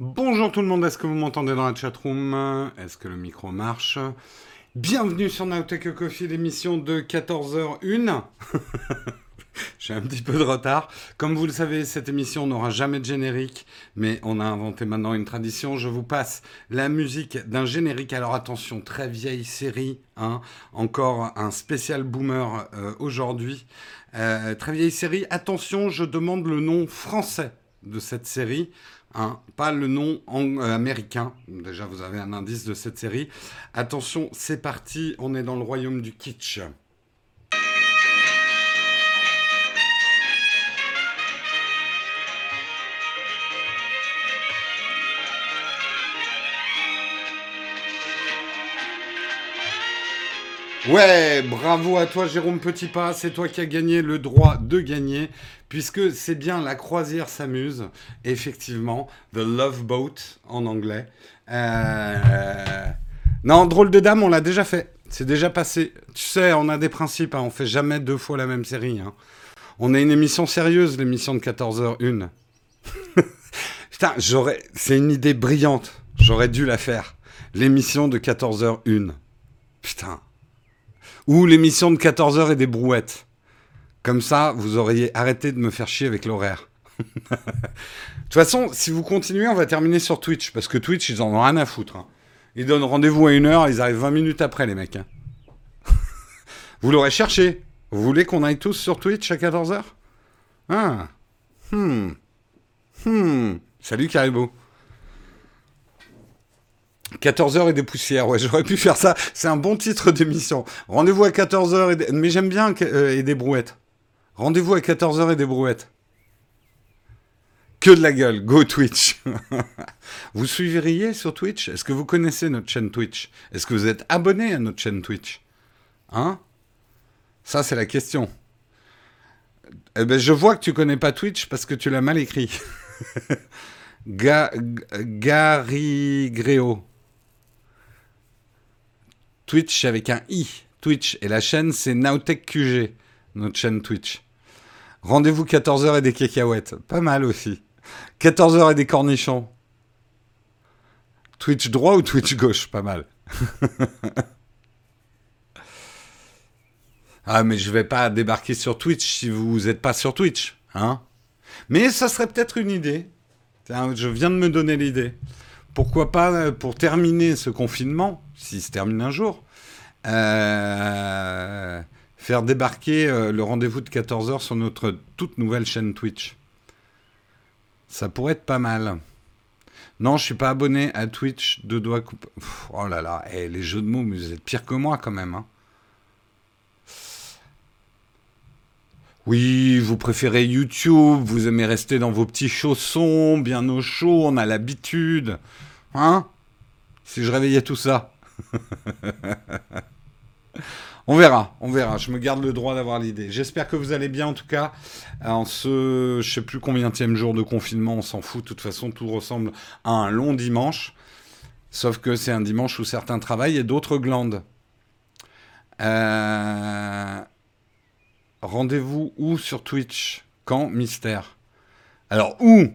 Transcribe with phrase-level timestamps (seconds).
[0.00, 2.70] Bonjour tout le monde, est-ce que vous m'entendez dans la chatroom?
[2.78, 3.98] Est-ce que le micro marche?
[4.76, 8.22] Bienvenue sur Nowtech Coffee, l'émission de 14h01.
[9.80, 10.88] J'ai un petit peu de retard.
[11.16, 15.14] Comme vous le savez, cette émission n'aura jamais de générique, mais on a inventé maintenant
[15.14, 15.76] une tradition.
[15.76, 18.12] Je vous passe la musique d'un générique.
[18.12, 20.42] Alors attention, très vieille série, hein.
[20.74, 23.66] encore un spécial boomer euh, aujourd'hui.
[24.14, 25.26] Euh, très vieille série.
[25.30, 27.50] Attention, je demande le nom français
[27.82, 28.70] de cette série.
[29.14, 31.32] Hein, pas le nom euh, américain.
[31.48, 33.28] Déjà, vous avez un indice de cette série.
[33.72, 36.60] Attention, c'est parti, on est dans le royaume du kitsch.
[50.88, 55.28] Ouais, bravo à toi Jérôme Petitpas, c'est toi qui as gagné le droit de gagner,
[55.68, 57.88] puisque c'est bien la croisière s'amuse,
[58.24, 60.14] effectivement, The Love Boat
[60.48, 61.06] en anglais.
[61.50, 62.86] Euh,
[63.44, 65.92] non, drôle de dame, on l'a déjà fait, c'est déjà passé.
[66.14, 67.40] Tu sais, on a des principes, hein.
[67.40, 69.00] on fait jamais deux fois la même série.
[69.00, 69.14] Hein.
[69.78, 72.28] On a une émission sérieuse, l'émission de 14h01.
[73.90, 77.14] Putain, j'aurais, c'est une idée brillante, j'aurais dû la faire.
[77.54, 79.12] L'émission de 14h01.
[79.82, 80.20] Putain.
[81.26, 83.27] Ou l'émission de 14h et des brouettes.
[84.02, 86.68] Comme ça, vous auriez arrêté de me faire chier avec l'horaire.
[86.98, 90.52] de toute façon, si vous continuez, on va terminer sur Twitch.
[90.52, 91.96] Parce que Twitch, ils en ont rien à foutre.
[91.96, 92.06] Hein.
[92.56, 94.96] Ils donnent rendez-vous à une heure, ils arrivent 20 minutes après, les mecs.
[94.96, 95.04] Hein.
[96.80, 97.62] vous l'aurez cherché.
[97.90, 99.82] Vous voulez qu'on aille tous sur Twitch à 14h
[100.68, 101.08] Ah.
[101.70, 102.10] Hmm.
[103.04, 103.54] Hmm.
[103.80, 104.50] Salut Caribou.
[107.20, 109.14] 14h et des poussières, ouais, j'aurais pu faire ça.
[109.32, 110.64] C'est un bon titre d'émission.
[110.88, 112.12] Rendez-vous à 14h et des...
[112.12, 113.76] Mais j'aime bien euh, et des brouettes.
[114.38, 115.90] Rendez-vous à 14h et des brouettes.
[117.80, 119.20] Que de la gueule, go Twitch.
[120.34, 121.68] vous suivriez sur Twitch?
[121.68, 123.30] Est-ce que vous connaissez notre chaîne Twitch?
[123.50, 125.40] Est-ce que vous êtes abonné à notre chaîne Twitch?
[126.12, 126.38] Hein?
[127.42, 128.30] Ça, c'est la question.
[129.96, 132.60] Eh ben, je vois que tu connais pas Twitch parce que tu l'as mal écrit.
[134.06, 134.70] Gary
[136.30, 136.84] Gréo.
[139.46, 140.46] Twitch avec un i.
[140.80, 141.18] Twitch.
[141.22, 142.92] Et la chaîne, c'est Nowtech QG,
[143.34, 144.22] notre chaîne Twitch.
[145.02, 146.76] Rendez-vous 14h et des cacahuètes.
[146.76, 147.62] Pas mal aussi.
[148.20, 149.48] 14h et des cornichons.
[151.38, 152.68] Twitch droit ou Twitch gauche?
[152.68, 153.06] Pas mal.
[157.26, 160.58] ah, mais je vais pas débarquer sur Twitch si vous n'êtes pas sur Twitch.
[160.74, 161.00] Hein
[161.68, 163.08] mais ça serait peut-être une idée.
[163.68, 165.14] Je viens de me donner l'idée
[165.78, 169.44] pourquoi pas, euh, pour terminer ce confinement, s'il se termine un jour,
[170.08, 171.80] euh,
[172.28, 176.36] faire débarquer euh, le rendez-vous de 14h sur notre toute nouvelle chaîne Twitch.
[177.88, 178.98] Ça pourrait être pas mal.
[179.98, 182.28] Non, je suis pas abonné à Twitch de doigts coupés.
[182.70, 185.10] Oh là là, eh, les jeux de mots, mais vous êtes pire que moi quand
[185.10, 185.36] même.
[185.36, 185.46] Hein.
[189.24, 194.36] Oui, vous préférez YouTube, vous aimez rester dans vos petits chaussons, bien au chaud, on
[194.36, 195.38] a l'habitude.
[195.94, 196.26] Hein?
[197.06, 198.12] Si je réveillais tout ça.
[201.08, 201.96] on verra, on verra.
[201.96, 203.32] Je me garde le droit d'avoir l'idée.
[203.32, 204.72] J'espère que vous allez bien en tout cas.
[205.24, 208.44] En ce, je sais plus combien jour de confinement, on s'en fout.
[208.44, 209.50] De toute façon, tout ressemble
[209.82, 210.94] à un long dimanche.
[211.70, 214.42] Sauf que c'est un dimanche où certains travaillent et d'autres glandent.
[215.80, 217.20] Euh...
[218.42, 220.24] Rendez-vous où sur Twitch?
[220.44, 220.68] Quand?
[220.68, 221.36] Mystère.
[222.10, 222.68] Alors où?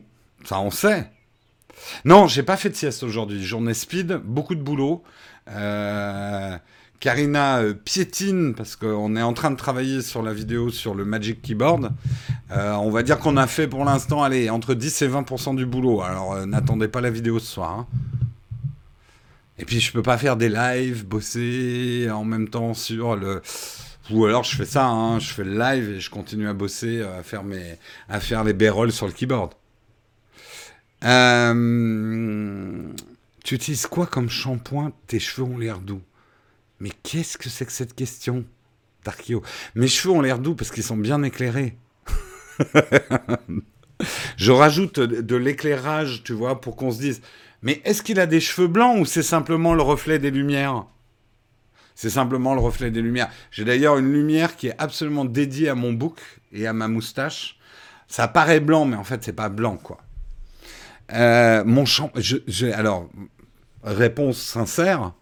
[0.44, 1.10] Ça on sait.
[2.06, 3.44] Non, j'ai pas fait de sieste aujourd'hui.
[3.44, 5.04] Journée speed, beaucoup de boulot.
[5.50, 6.58] Euh,
[7.03, 11.03] Karina euh, piétine parce qu'on est en train de travailler sur la vidéo sur le
[11.03, 11.91] Magic Keyboard.
[12.52, 15.66] Euh, on va dire qu'on a fait pour l'instant, allez, entre 10 et 20% du
[15.66, 16.01] boulot.
[16.01, 17.72] Alors n'attendez pas la vidéo ce soir.
[17.72, 17.88] Hein.
[19.60, 23.42] Et puis je peux pas faire des lives, bosser en même temps sur le
[24.10, 27.01] ou alors je fais ça, hein, je fais le live et je continue à bosser,
[27.01, 29.51] euh, à faire, les b sur le keyboard.
[31.04, 32.81] Euh,
[33.44, 34.94] tu utilises quoi comme shampoing?
[35.07, 36.01] Tes cheveux ont l'air doux.
[36.83, 38.44] Mais qu'est-ce que c'est que cette question,
[39.06, 39.41] Tarkio?
[39.74, 41.77] Mes cheveux ont l'air doux parce qu'ils sont bien éclairés.
[44.35, 47.21] je rajoute de l'éclairage, tu vois, pour qu'on se dise,
[47.62, 50.83] mais est-ce qu'il a des cheveux blancs ou c'est simplement le reflet des lumières?
[51.95, 53.30] C'est simplement le reflet des lumières.
[53.50, 56.19] J'ai d'ailleurs une lumière qui est absolument dédiée à mon bouc
[56.51, 57.57] et à ma moustache.
[58.09, 60.00] Ça paraît blanc, mais en fait, c'est pas blanc, quoi.
[61.13, 62.12] Euh, mon champ.
[62.74, 63.09] Alors,
[63.83, 65.13] réponse sincère,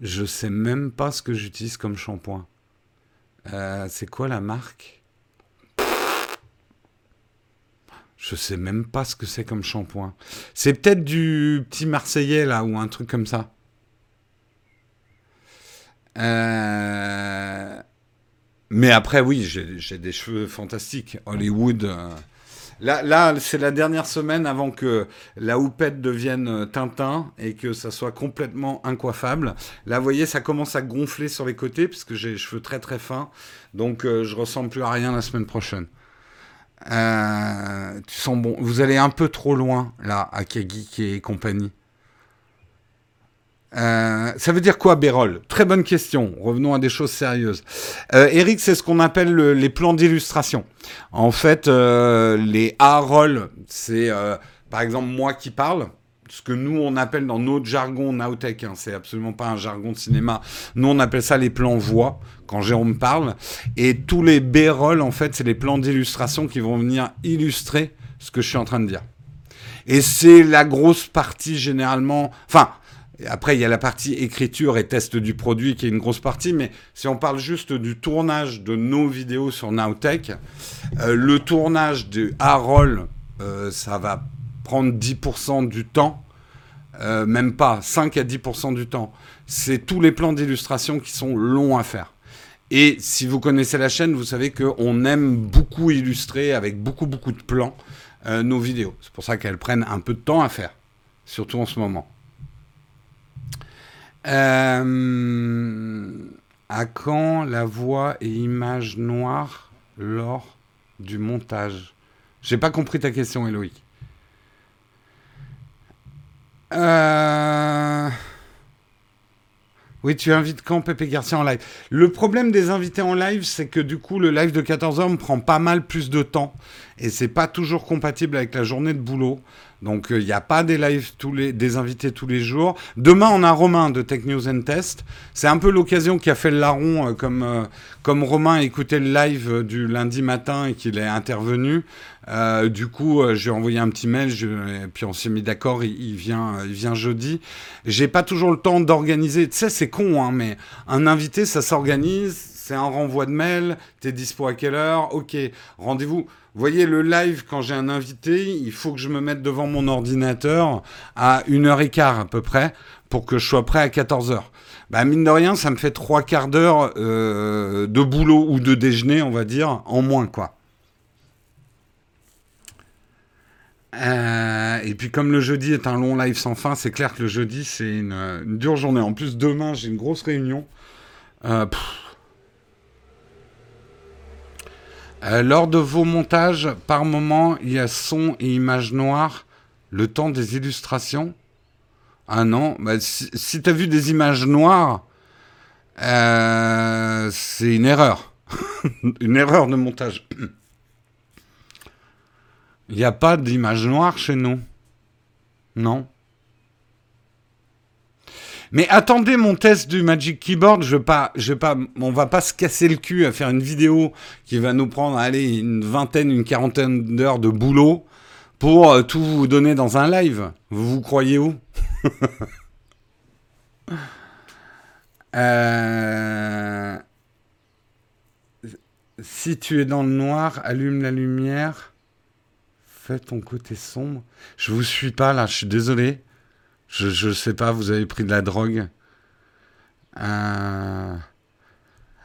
[0.00, 2.46] je sais même pas ce que j'utilise comme shampoing.
[3.52, 5.02] Euh, c'est quoi la marque?
[8.16, 10.14] Je sais même pas ce que c'est comme shampoing.
[10.54, 13.52] C'est peut-être du petit Marseillais là ou un truc comme ça.
[16.18, 17.80] Euh,
[18.70, 21.18] mais après, oui, j'ai des cheveux fantastiques.
[21.26, 21.84] Hollywood.
[21.84, 22.10] Euh,
[22.80, 27.90] là, c'est la dernière semaine avant que la houppette devienne euh, Tintin et que ça
[27.90, 29.54] soit complètement incoiffable.
[29.86, 32.78] Là, vous voyez, ça commence à gonfler sur les côtés puisque j'ai les cheveux très
[32.80, 33.30] très fins.
[33.74, 35.86] Donc, je ressemble plus à rien la semaine prochaine.
[36.86, 38.56] tu sens bon.
[38.58, 41.70] Vous allez un peu trop loin, là, à Kagi et compagnie.
[43.76, 45.40] Euh, ça veut dire quoi, Bérol?
[45.48, 46.34] Très bonne question.
[46.40, 47.62] Revenons à des choses sérieuses.
[48.14, 50.64] Euh, Eric, c'est ce qu'on appelle les plans d'illustration.
[51.12, 54.10] En fait, euh, les A-roll, c'est
[54.70, 55.88] par exemple moi qui parle.
[56.30, 59.92] Ce que nous, on appelle dans notre jargon Nowtech, hein, c'est absolument pas un jargon
[59.92, 60.42] de cinéma.
[60.74, 63.34] Nous, on appelle ça les plans voix, quand Jérôme parle.
[63.78, 68.30] Et tous les B-roll, en fait, c'est les plans d'illustration qui vont venir illustrer ce
[68.30, 69.00] que je suis en train de dire.
[69.86, 72.30] Et c'est la grosse partie généralement.
[72.46, 72.72] Enfin,
[73.26, 76.20] après, il y a la partie écriture et test du produit qui est une grosse
[76.20, 80.32] partie, mais si on parle juste du tournage de nos vidéos sur Nowtech,
[81.00, 83.06] euh, le tournage de A-Roll,
[83.40, 84.22] euh, ça va
[84.62, 86.24] prendre 10% du temps,
[87.00, 89.12] euh, même pas, 5 à 10% du temps.
[89.46, 92.12] C'est tous les plans d'illustration qui sont longs à faire.
[92.70, 97.32] Et si vous connaissez la chaîne, vous savez qu'on aime beaucoup illustrer avec beaucoup, beaucoup
[97.32, 97.74] de plans
[98.26, 98.94] nos vidéos.
[99.00, 100.74] C'est pour ça qu'elles prennent un peu de temps à faire,
[101.24, 102.06] surtout en ce moment.
[104.26, 106.12] Euh,
[106.68, 110.56] à quand la voix et image noire lors
[111.00, 111.94] du montage?
[112.42, 113.82] J'ai pas compris ta question, Eloïc.
[116.72, 118.10] Euh...
[120.04, 121.58] Oui, tu invites quand Pépé Garcia en live?
[121.90, 125.16] Le problème des invités en live, c'est que du coup, le live de 14h me
[125.16, 126.54] prend pas mal plus de temps.
[126.98, 129.40] Et c'est pas toujours compatible avec la journée de boulot.
[129.82, 132.76] Donc il euh, n'y a pas des lives tous les, des invités tous les jours.
[132.96, 135.04] Demain on a Romain de Tech News and Test.
[135.34, 137.62] C'est un peu l'occasion qui a fait le larron, euh, comme euh,
[138.02, 141.84] comme Romain écoutait le live du lundi matin et qu'il est intervenu.
[142.66, 145.84] du coup, j'ai envoyé un petit mail, et puis on s'est mis d'accord.
[145.84, 147.40] Il, vient, il vient jeudi.
[147.84, 149.48] J'ai pas toujours le temps d'organiser.
[149.48, 152.34] Tu sais, c'est con, hein, mais un invité, ça s'organise.
[152.54, 153.76] C'est un renvoi de mail.
[154.00, 155.14] T'es dispo à quelle heure?
[155.14, 155.36] Ok,
[155.76, 156.26] rendez-vous.
[156.58, 159.86] Voyez, le live, quand j'ai un invité, il faut que je me mette devant mon
[159.86, 160.82] ordinateur
[161.14, 162.74] à 1h15 à peu près
[163.08, 164.42] pour que je sois prêt à 14h.
[164.90, 168.74] Bah, mine de rien, ça me fait trois quarts d'heure euh, de boulot ou de
[168.74, 170.56] déjeuner, on va dire, en moins, quoi.
[173.94, 177.22] Euh, et puis comme le jeudi est un long live sans fin, c'est clair que
[177.22, 179.00] le jeudi c'est une, dure journée.
[179.00, 180.66] En plus demain j'ai une grosse réunion.
[181.44, 181.66] Euh,
[185.24, 189.46] Euh, lors de vos montages, par moment, il y a son et image noire,
[189.90, 191.34] le temps des illustrations?
[192.28, 195.06] Ah non, bah, si, tu as vu des images noires,
[196.00, 198.32] euh, c'est une erreur.
[199.20, 200.28] une erreur de montage.
[202.88, 204.60] Il n'y a pas d'image noire chez nous.
[205.74, 206.06] Non.
[208.72, 212.40] Mais attendez mon test du Magic Keyboard, je vais pas, je pas, on va pas
[212.40, 214.12] se casser le cul à faire une vidéo
[214.44, 218.04] qui va nous prendre, allez, une vingtaine, une quarantaine d'heures de boulot
[218.58, 220.52] pour euh, tout vous donner dans un live.
[220.70, 221.54] Vous vous croyez où?
[225.36, 226.98] Euh,
[229.20, 231.92] Si tu es dans le noir, allume la lumière.
[232.86, 234.22] Fais ton côté sombre.
[234.56, 236.22] Je vous suis pas là, je suis désolé.
[236.88, 238.88] Je ne sais pas, vous avez pris de la drogue.
[240.20, 241.16] Euh,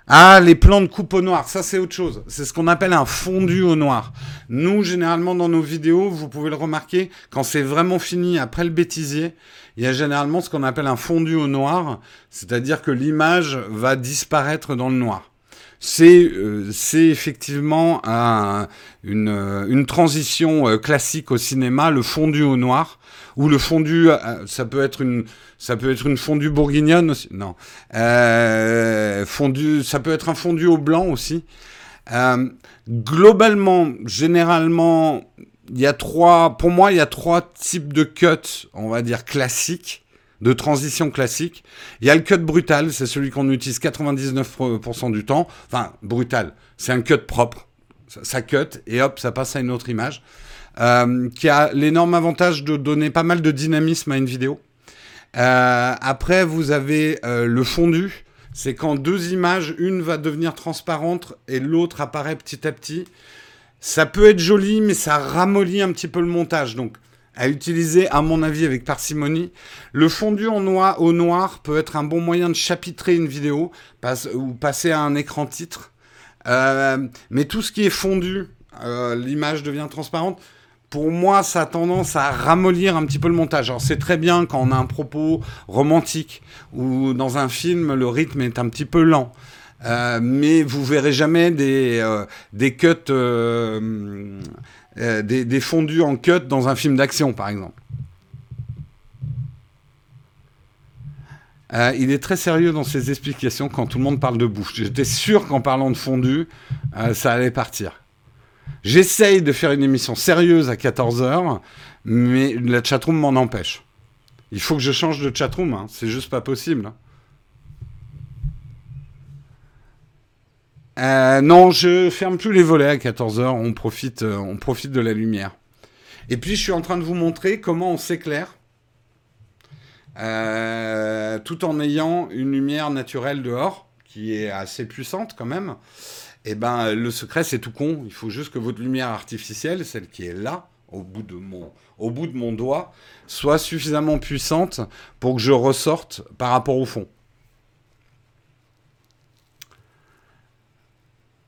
[0.07, 2.23] ah, les plans de coupe au noir, ça c'est autre chose.
[2.27, 4.13] C'est ce qu'on appelle un fondu au noir.
[4.49, 8.69] Nous, généralement, dans nos vidéos, vous pouvez le remarquer, quand c'est vraiment fini après le
[8.69, 9.33] bêtisier,
[9.77, 13.95] il y a généralement ce qu'on appelle un fondu au noir, c'est-à-dire que l'image va
[13.95, 15.32] disparaître dans le noir.
[15.85, 18.01] C'est euh, effectivement
[19.03, 19.27] une,
[19.67, 22.99] une, transition euh, classique au cinéma, le fondu au noir
[23.35, 25.25] ou le fondu, euh, ça peut être une,
[25.57, 27.27] ça peut être une fondue bourguignonne aussi.
[27.31, 27.55] Non,
[27.95, 31.43] euh, fondu, ça peut être un fondu au blanc aussi.
[32.11, 32.49] Euh,
[32.89, 35.23] globalement, généralement,
[35.69, 39.01] il y a trois, pour moi, il y a trois types de cuts, on va
[39.01, 40.02] dire classiques,
[40.43, 41.63] de transition classique.
[42.01, 45.47] Il y a le cut brutal, c'est celui qu'on utilise 99% du temps.
[45.67, 47.67] Enfin, brutal, c'est un cut propre.
[48.21, 50.21] Ça cut et hop, ça passe à une autre image.
[50.79, 54.59] Euh, qui a l'énorme avantage de donner pas mal de dynamisme à une vidéo.
[55.37, 58.25] Euh, après, vous avez euh, le fondu.
[58.53, 63.05] C'est quand deux images, une va devenir transparente et l'autre apparaît petit à petit.
[63.79, 66.75] Ça peut être joli, mais ça ramollit un petit peu le montage.
[66.75, 66.97] Donc,
[67.35, 69.51] à utiliser, à mon avis, avec parcimonie.
[69.91, 73.71] Le fondu en noir, au noir peut être un bon moyen de chapitrer une vidéo
[74.33, 75.91] ou passer à un écran titre.
[76.47, 78.45] Euh, mais tout ce qui est fondu,
[78.83, 80.41] euh, l'image devient transparente.
[80.89, 83.69] Pour moi, ça a tendance à ramollir un petit peu le montage.
[83.71, 88.07] Alors, c'est très bien quand on a un propos romantique ou dans un film, le
[88.07, 89.31] rythme est un petit peu lent.
[89.85, 92.23] Euh, mais vous verrez jamais des,
[92.53, 93.11] des cuts
[94.99, 97.81] euh, des, fondus en cut dans un film d'action, par exemple.
[101.73, 104.75] Euh, il est très sérieux dans ses explications quand tout le monde parle de bouche.
[104.75, 106.47] J'étais sûr qu'en parlant de fondu,
[106.95, 108.03] euh, ça allait partir.
[108.83, 111.59] J'essaye de faire une émission sérieuse à 14h,
[112.05, 113.83] mais la chatroom m'en empêche.
[114.51, 115.87] Il faut que je change de chatroom, hein.
[115.89, 116.85] c'est juste pas possible.
[116.85, 116.93] Hein.
[120.99, 125.01] Euh, non, je ferme plus les volets à 14h, on profite, euh, on profite de
[125.01, 125.55] la lumière.
[126.29, 128.55] Et puis je suis en train de vous montrer comment on s'éclaire
[130.19, 135.75] euh, tout en ayant une lumière naturelle dehors, qui est assez puissante quand même.
[136.45, 139.85] Et eh ben le secret c'est tout con, il faut juste que votre lumière artificielle,
[139.85, 142.91] celle qui est là, au bout de mon, au bout de mon doigt,
[143.25, 144.81] soit suffisamment puissante
[145.19, 147.07] pour que je ressorte par rapport au fond.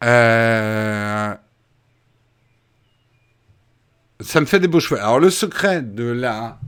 [0.04, 1.34] Euh,
[4.20, 5.00] ça me fait des beaux cheveux.
[5.00, 6.60] Alors, le secret de la.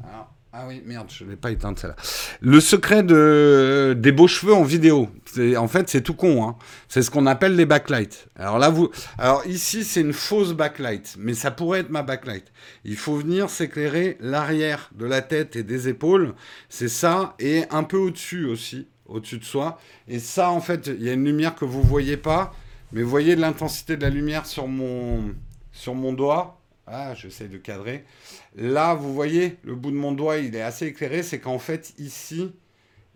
[0.60, 1.96] Ah oui, merde, je ne l'ai pas éteinte celle-là.
[2.42, 5.08] Le secret de, des beaux cheveux en vidéo,
[5.56, 6.48] en fait, c'est tout con.
[6.48, 6.56] Hein.
[6.88, 8.28] C'est ce qu'on appelle les backlights.
[8.36, 12.46] Alors là, vous, alors ici, c'est une fausse backlight, mais ça pourrait être ma backlight.
[12.86, 16.34] Il faut venir s'éclairer l'arrière de la tête et des épaules.
[16.70, 19.80] C'est ça, et un peu au-dessus aussi, au-dessus de soi.
[20.08, 22.56] Et ça, en fait, il y a une lumière que vous voyez pas
[22.92, 25.36] mais vous voyez l'intensité de la lumière sur mon,
[25.72, 26.62] sur mon doigt.
[26.88, 28.06] Ah, j'essaie de cadrer.
[28.56, 31.22] Là, vous voyez, le bout de mon doigt, il est assez éclairé.
[31.22, 32.54] C'est qu'en fait, ici,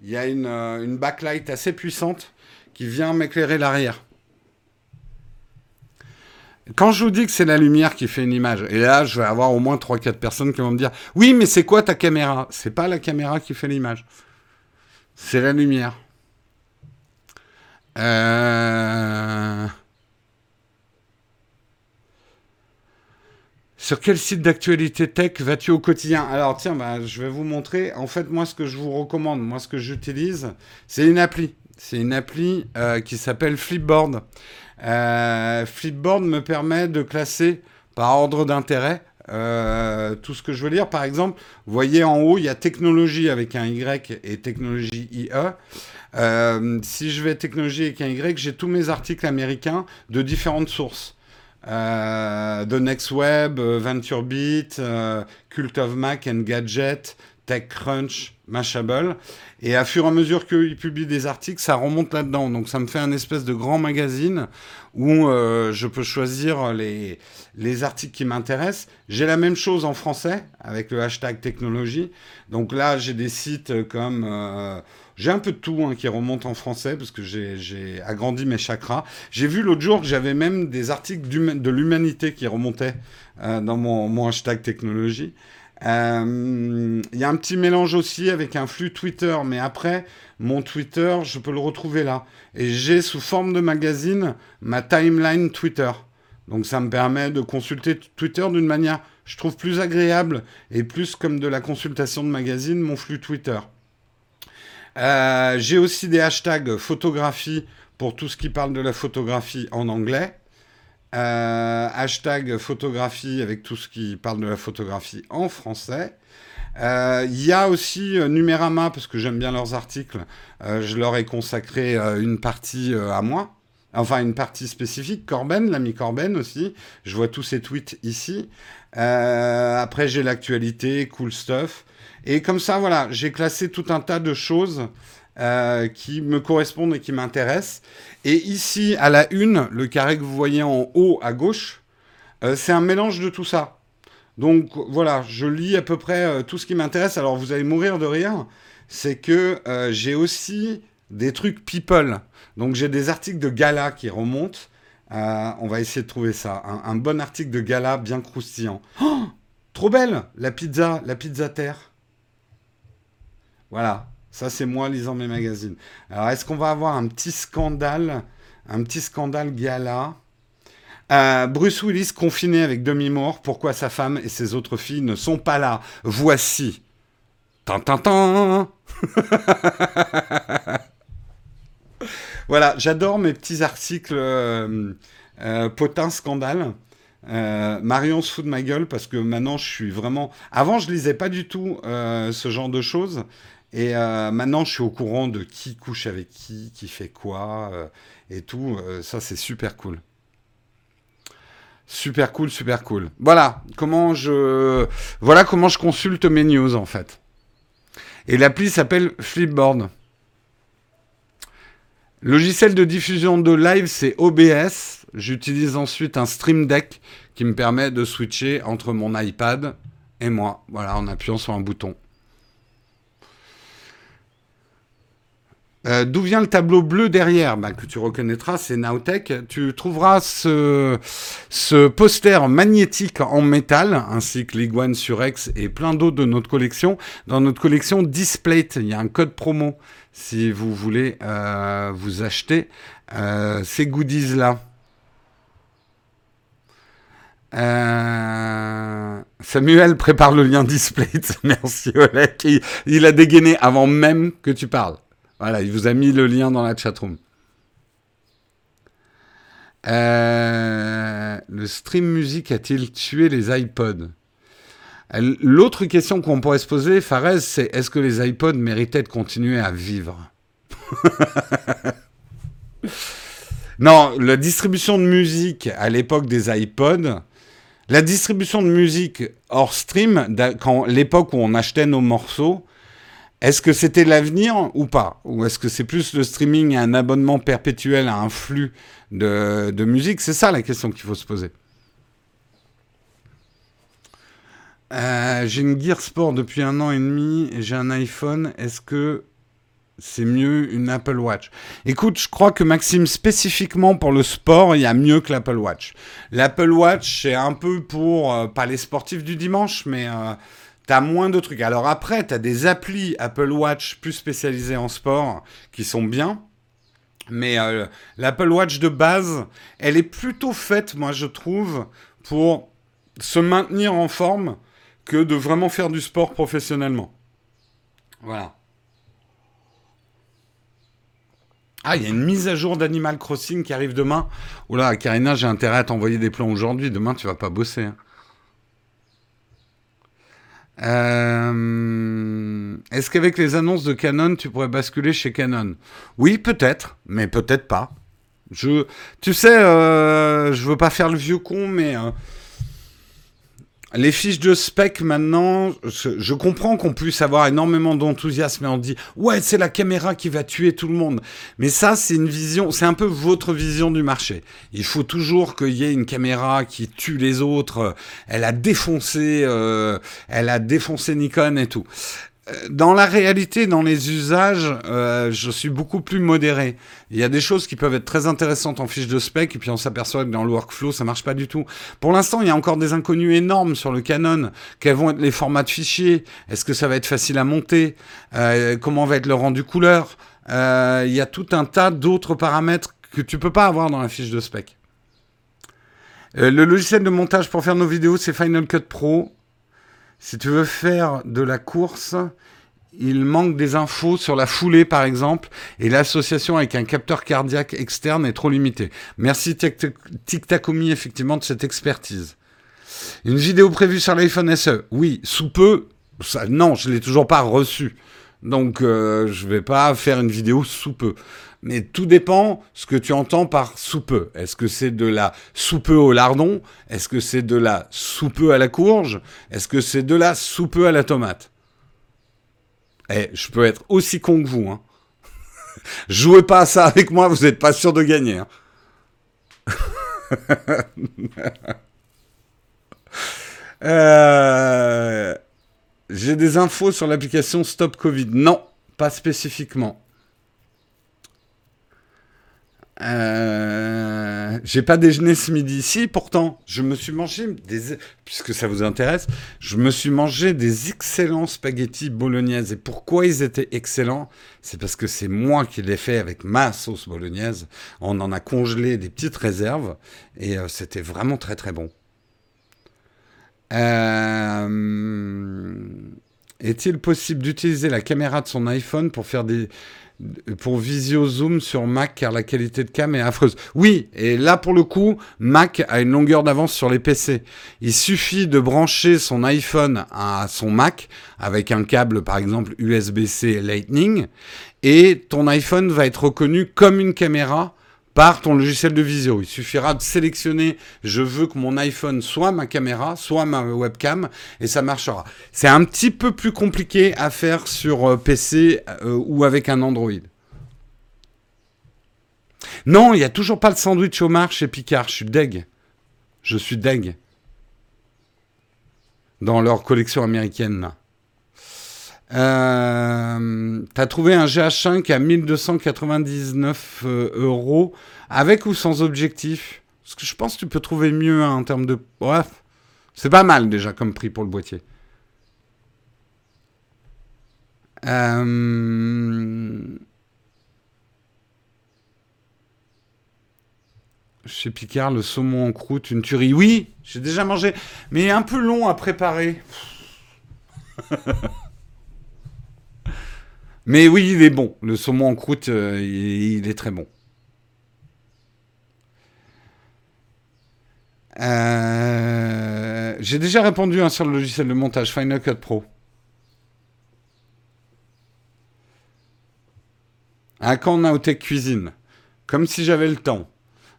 [0.02, 2.34] il y a une, euh, une backlight assez puissante
[2.74, 4.04] qui vient m'éclairer l'arrière.
[6.76, 9.20] Quand je vous dis que c'est la lumière qui fait une image, et là, je
[9.20, 11.96] vais avoir au moins 3-4 personnes qui vont me dire Oui, mais c'est quoi ta
[11.96, 12.48] caméra?
[12.50, 14.06] C'est pas la caméra qui fait l'image.
[15.16, 15.98] C'est la lumière.
[17.98, 19.68] Euh,
[23.78, 26.24] sur quel site d'actualité tech vas-tu au quotidien?
[26.24, 27.94] Alors tiens, bah, je vais vous montrer.
[27.94, 30.54] En fait, moi, ce que je vous recommande, moi, ce que j'utilise,
[30.88, 31.56] c'est une appli.
[31.78, 34.22] C'est une appli euh, qui s'appelle Flipboard.
[34.84, 37.62] Euh, Flipboard me permet de classer
[37.96, 39.04] par ordre d'intérêt
[40.22, 40.90] tout ce que je veux lire.
[40.90, 45.08] Par exemple, vous voyez en haut, il y a technologie avec un Y et technologie
[45.12, 45.30] IE.
[46.16, 51.16] Euh, si je vais technologie un Y, j'ai tous mes articles américains de différentes sources.
[51.68, 57.16] Euh, de NextWeb, euh, VentureBeat, euh, Cult of Mac and Gadget,
[57.46, 59.16] TechCrunch, Mashable.
[59.62, 62.50] Et à fur et à mesure qu'ils publient des articles, ça remonte là-dedans.
[62.50, 64.48] Donc ça me fait un espèce de grand magazine
[64.96, 67.20] où euh, je peux choisir les,
[67.56, 68.88] les articles qui m'intéressent.
[69.08, 72.12] J'ai la même chose en français avec le hashtag technologie.
[72.50, 74.26] Donc là, j'ai des sites comme...
[74.28, 74.82] Euh,
[75.22, 78.58] j'ai un peu de tout hein, qui remonte en français parce que j'ai agrandi mes
[78.58, 79.04] chakras.
[79.30, 82.96] J'ai vu l'autre jour que j'avais même des articles de l'humanité qui remontaient
[83.44, 85.36] euh, dans mon, hashtag technologie.
[85.84, 90.06] Il euh, y a un petit mélange aussi avec un flux Twitter, mais après,
[90.40, 92.26] mon Twitter, je peux le retrouver là.
[92.56, 95.92] Et j'ai sous forme de magazine ma timeline Twitter.
[96.48, 101.16] Donc ça me permet de consulter Twitter d'une manière, je trouve, plus agréable et plus
[101.16, 103.60] comme de la consultation de magazine, mon flux Twitter.
[104.98, 107.66] Euh, j'ai aussi des hashtags photographie
[107.98, 110.36] pour tout ce qui parle de la photographie en anglais.
[111.14, 116.16] Euh, hashtag photographie avec tout ce qui parle de la photographie en français.
[116.80, 120.20] Euh, il y a aussi Numérama, parce que j'aime bien leurs articles.
[120.62, 123.56] je leur ai consacré une partie à moi.
[123.94, 125.26] Enfin, une partie spécifique.
[125.26, 126.74] Corben, l'ami Corben aussi.
[127.04, 128.50] Je vois tous ses tweets ici.
[128.94, 131.84] après, j'ai l'actualité, cool stuff.
[132.26, 134.88] Et comme ça, voilà, j'ai classé tout un tas de choses
[135.40, 137.82] euh, qui me correspondent et qui m'intéressent.
[138.26, 141.82] Et ici, à la une, le carré que vous voyez en haut à gauche,
[142.44, 143.80] euh, c'est un mélange de tout ça.
[144.38, 147.18] Donc voilà, je lis à peu près euh, tout ce qui m'intéresse.
[147.18, 148.46] Alors vous allez mourir de rire,
[148.88, 149.62] c'est que
[149.92, 152.20] j'ai aussi des trucs people.
[152.58, 154.60] Donc j'ai des articles de gala qui remontent.
[155.10, 156.62] on va essayer de trouver ça.
[156.84, 158.82] Un, bon article de gala bien croustillant.
[159.02, 159.24] Oh,
[159.72, 161.91] trop belle La pizza, la pizza terre.
[163.72, 165.76] Voilà, ça c'est moi lisant mes magazines.
[166.10, 168.24] Alors est-ce qu'on va avoir un petit scandale,
[168.68, 170.16] un petit scandale gala?
[171.12, 173.42] Euh, Bruce Willis confiné avec demi-mort.
[173.42, 175.82] Pourquoi sa femme et ses autres filles ne sont pas là?
[176.04, 176.82] Voici.
[177.66, 177.82] Tan,
[182.48, 184.94] voilà, j'adore mes petits articles euh,
[185.42, 186.74] euh, potins scandales.
[187.28, 190.32] Marion se fout de ma gueule parce que maintenant je suis vraiment.
[190.52, 193.26] Avant, je lisais pas du tout ce genre de choses.
[193.74, 197.72] Et maintenant, je suis au courant de qui couche avec qui, qui fait quoi
[198.30, 198.78] et tout.
[199.02, 200.02] ça, c'est super cool.
[201.92, 203.10] Super cool, super cool.
[203.20, 204.88] Voilà comment je,
[205.20, 207.20] voilà comment je consulte mes news en fait.
[208.30, 209.90] Et l'appli s'appelle Flipboard.
[212.22, 215.06] Logiciel de diffusion de live, c'est OBS.
[215.14, 217.02] J'utilise ensuite un Stream Deck
[217.36, 219.76] qui me permet de switcher entre mon iPad
[220.22, 220.64] et moi.
[220.70, 221.96] Voilà, en appuyant sur un bouton.
[225.88, 229.34] Euh, d'où vient le tableau bleu derrière bah, Que tu reconnaîtras, c'est Nowtech.
[229.48, 231.00] Tu trouveras ce,
[231.50, 236.98] ce poster magnétique en métal, ainsi que l'Iguane Surex et plein d'autres de notre collection,
[237.26, 238.76] dans notre collection Displate.
[238.76, 239.76] Il y a un code promo
[240.14, 242.70] si vous voulez euh, vous acheter
[243.16, 244.60] euh, ces goodies-là.
[249.42, 251.40] Samuel prépare le lien Displate.
[251.44, 252.62] Merci Oleg.
[252.86, 254.98] il a dégainé avant même que tu parles.
[255.42, 257.18] Voilà, il vous a mis le lien dans la chatroom.
[259.88, 264.10] Euh, le stream musique a-t-il tué les iPods?
[265.42, 269.60] L'autre question qu'on pourrait se poser, Fares, c'est est-ce que les iPods méritaient de continuer
[269.60, 270.32] à vivre?
[273.80, 277.22] Non, la distribution de musique à l'époque des iPods,
[277.90, 282.64] la distribution de musique hors stream, quand l'époque où on achetait nos morceaux,
[283.42, 285.20] est-ce que c'était l'avenir ou pas?
[285.26, 288.72] Ou est-ce que c'est plus le streaming et un abonnement perpétuel à un flux
[289.12, 290.22] de, musique?
[290.22, 291.50] C'est ça la question qu'il faut se poser.
[294.94, 298.54] Euh, j'ai une Gear Sport depuis un an et demi et j'ai un iPhone.
[298.60, 299.24] Est-ce que
[299.98, 301.50] c'est mieux une Apple Watch?
[301.86, 305.58] Écoute, je crois que Maxime, spécifiquement pour le sport, il y a mieux que l'Apple
[305.58, 305.94] Watch.
[306.32, 310.08] L'Apple Watch, c'est un peu pour, euh, pas les sportifs du dimanche, mais...
[310.08, 310.36] Euh,
[310.88, 311.62] T'as moins de trucs.
[311.62, 316.44] Alors après, t'as des applis Apple Watch plus spécialisées en sport qui sont bien.
[317.30, 317.86] Mais euh,
[318.18, 319.46] l'Apple Watch de base,
[319.80, 321.88] elle est plutôt faite, moi je trouve,
[322.24, 322.70] pour
[323.20, 324.58] se maintenir en forme
[325.06, 327.14] que de vraiment faire du sport professionnellement.
[328.22, 328.56] Voilà.
[331.84, 334.28] Ah, il y a une mise à jour d'Animal Crossing qui arrive demain.
[334.70, 336.92] Oula, Karina, j'ai intérêt à t'envoyer des plans aujourd'hui.
[336.92, 337.86] Demain, tu vas pas bosser.
[337.86, 337.96] Hein.
[340.82, 345.76] Euh, est-ce qu'avec les annonces de Canon, tu pourrais basculer chez Canon?
[346.18, 347.92] Oui, peut-être, mais peut-être pas.
[348.50, 348.86] Je,
[349.22, 352.12] tu sais, euh, je veux pas faire le vieux con, mais euh,
[353.94, 358.96] les fiches de spec maintenant, je comprends qu'on puisse avoir énormément d'enthousiasme et on dit
[359.18, 361.22] ouais c'est la caméra qui va tuer tout le monde.
[361.58, 364.44] Mais ça c'est une vision, c'est un peu votre vision du marché.
[364.72, 367.96] Il faut toujours qu'il y ait une caméra qui tue les autres.
[368.28, 370.00] Elle a défoncé, euh,
[370.30, 371.86] elle a défoncé Nikon et tout
[372.70, 376.76] dans la réalité, dans les usages, euh, je suis beaucoup plus modéré.
[377.12, 379.60] Il y a des choses qui peuvent être très intéressantes en fiche de spec, et
[379.60, 381.66] puis on s'aperçoit que dans le workflow, ça marche pas du tout.
[382.00, 384.52] Pour l'instant, il y a encore des inconnus énormes sur le Canon.
[384.80, 386.24] Quels vont être les formats de fichiers?
[386.50, 387.96] Est-ce que ça va être facile à monter?
[388.34, 390.18] Euh, Comment va être le rendu couleur?
[390.50, 394.02] Euh, Il y a tout un tas d'autres paramètres que tu peux pas avoir dans
[394.02, 394.78] la fiche de spec.
[396.34, 399.32] le logiciel de montage pour faire nos vidéos, c'est Final Cut Pro.
[400.24, 402.16] Si tu veux faire de la course,
[402.94, 407.74] il manque des infos sur la foulée, par exemple, et l'association avec un capteur cardiaque
[407.74, 408.92] externe est trop limitée.
[409.18, 409.58] Merci
[410.28, 412.38] TikTakomi, effectivement, de cette expertise.
[413.26, 415.88] Une vidéo prévue sur l'iPhone SE Oui, sous peu.
[416.48, 417.96] Non, je ne l'ai toujours pas reçu.
[418.44, 421.16] Donc, euh, je ne vais pas faire une vidéo sous peu.
[421.64, 424.32] Mais tout dépend ce que tu entends par soupe.
[424.34, 426.62] Est-ce que c'est de la soupe au lardon?
[426.90, 429.22] Est-ce que c'est de la soupe à la courge?
[429.52, 431.52] Est-ce que c'est de la soupe à la tomate?
[433.10, 434.70] Eh, je peux être aussi con que vous.
[434.70, 434.82] Hein.
[436.10, 438.40] Jouez pas à ça avec moi, vous n'êtes pas sûr de gagner.
[438.40, 438.48] Hein.
[443.84, 445.36] Euh,
[446.12, 448.28] j'ai des infos sur l'application Stop Covid.
[448.32, 448.62] Non,
[448.96, 450.00] pas spécifiquement.
[453.02, 455.82] Euh, j'ai pas déjeuné ce midi.
[455.82, 459.28] Si, pourtant, je me suis mangé des, puisque ça vous intéresse,
[459.60, 462.72] je me suis mangé des excellents spaghettis bolognaise.
[462.74, 464.30] Et pourquoi ils étaient excellents?
[464.62, 467.68] C'est parce que c'est moi qui l'ai fait avec ma sauce bolognaise.
[468.02, 469.96] On en a congelé des petites réserves
[470.38, 471.90] et euh, c'était vraiment très très bon.
[473.74, 474.68] Euh,
[476.60, 479.70] est-il possible d'utiliser la caméra de son iPhone pour faire des,
[480.60, 483.56] pour Visio Zoom sur Mac car la qualité de cam est affreuse.
[483.76, 487.44] Oui, et là pour le coup, Mac a une longueur d'avance sur les PC.
[487.82, 493.62] Il suffit de brancher son iPhone à son Mac avec un câble par exemple USB-C
[493.62, 494.28] Lightning
[494.84, 497.76] et ton iPhone va être reconnu comme une caméra
[498.14, 499.42] par ton logiciel de visio.
[499.42, 504.30] Il suffira de sélectionner je veux que mon iPhone soit ma caméra, soit ma webcam,
[504.60, 505.24] et ça marchera.
[505.52, 509.82] C'est un petit peu plus compliqué à faire sur euh, PC euh, ou avec un
[509.82, 510.12] Android.
[512.86, 515.08] Non, il n'y a toujours pas le sandwich au chez Picard.
[515.08, 515.66] Je suis deg.
[516.44, 517.16] Je suis deg.
[519.42, 520.92] Dans leur collection américaine,
[522.34, 527.94] euh, t'as trouvé un GH5 à 1299 euh, euros
[528.30, 529.82] avec ou sans objectif?
[530.04, 532.00] Parce que je pense que tu peux trouver mieux hein, en termes de.
[532.20, 532.64] Bref,
[533.14, 534.82] c'est pas mal déjà comme prix pour le boîtier.
[538.06, 539.82] Euh...
[544.46, 546.54] Chez Picard, le saumon en croûte, une tuerie.
[546.54, 547.76] Oui, j'ai déjà mangé,
[548.10, 549.62] mais un peu long à préparer.
[553.86, 554.76] Mais oui, il est bon.
[554.82, 557.08] Le saumon en croûte, euh, il, est très bon.
[561.40, 565.84] Euh, j'ai déjà répondu hein, sur le logiciel de montage Final Cut Pro.
[570.60, 571.92] À quand Naotech Cuisine
[572.46, 573.50] Comme si j'avais le temps.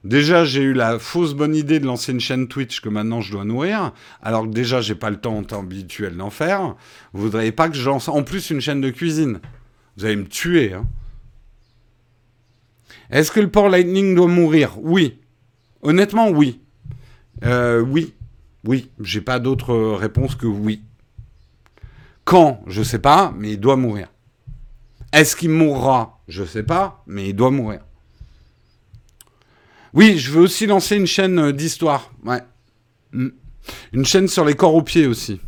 [0.04, 3.32] Déjà, j'ai eu la fausse bonne idée de lancer une chaîne Twitch que maintenant je
[3.32, 6.74] dois nourrir, alors que déjà, j'ai pas le temps en temps habituel d'en faire.
[7.12, 9.40] Vous voudriez pas que je lance en plus une chaîne de cuisine
[9.96, 10.72] vous allez me tuer.
[10.72, 10.86] Hein.
[13.10, 14.78] Est-ce que le port Lightning doit mourir?
[14.80, 15.20] Oui.
[15.82, 16.60] Honnêtement, oui.
[17.44, 18.14] Euh, oui.
[18.64, 18.90] Oui.
[19.00, 20.82] J'ai pas d'autre réponse que oui.
[22.24, 22.62] Quand?
[22.66, 24.08] Je sais pas, mais il doit mourir.
[25.12, 26.22] Est-ce qu'il mourra?
[26.28, 27.80] Je sais pas, mais il doit mourir.
[29.92, 32.10] Oui, je veux aussi lancer une chaîne d'histoire.
[32.24, 32.40] Ouais.
[33.12, 33.28] Hmm.
[33.92, 35.40] Une chaîne sur les corps aux pieds aussi.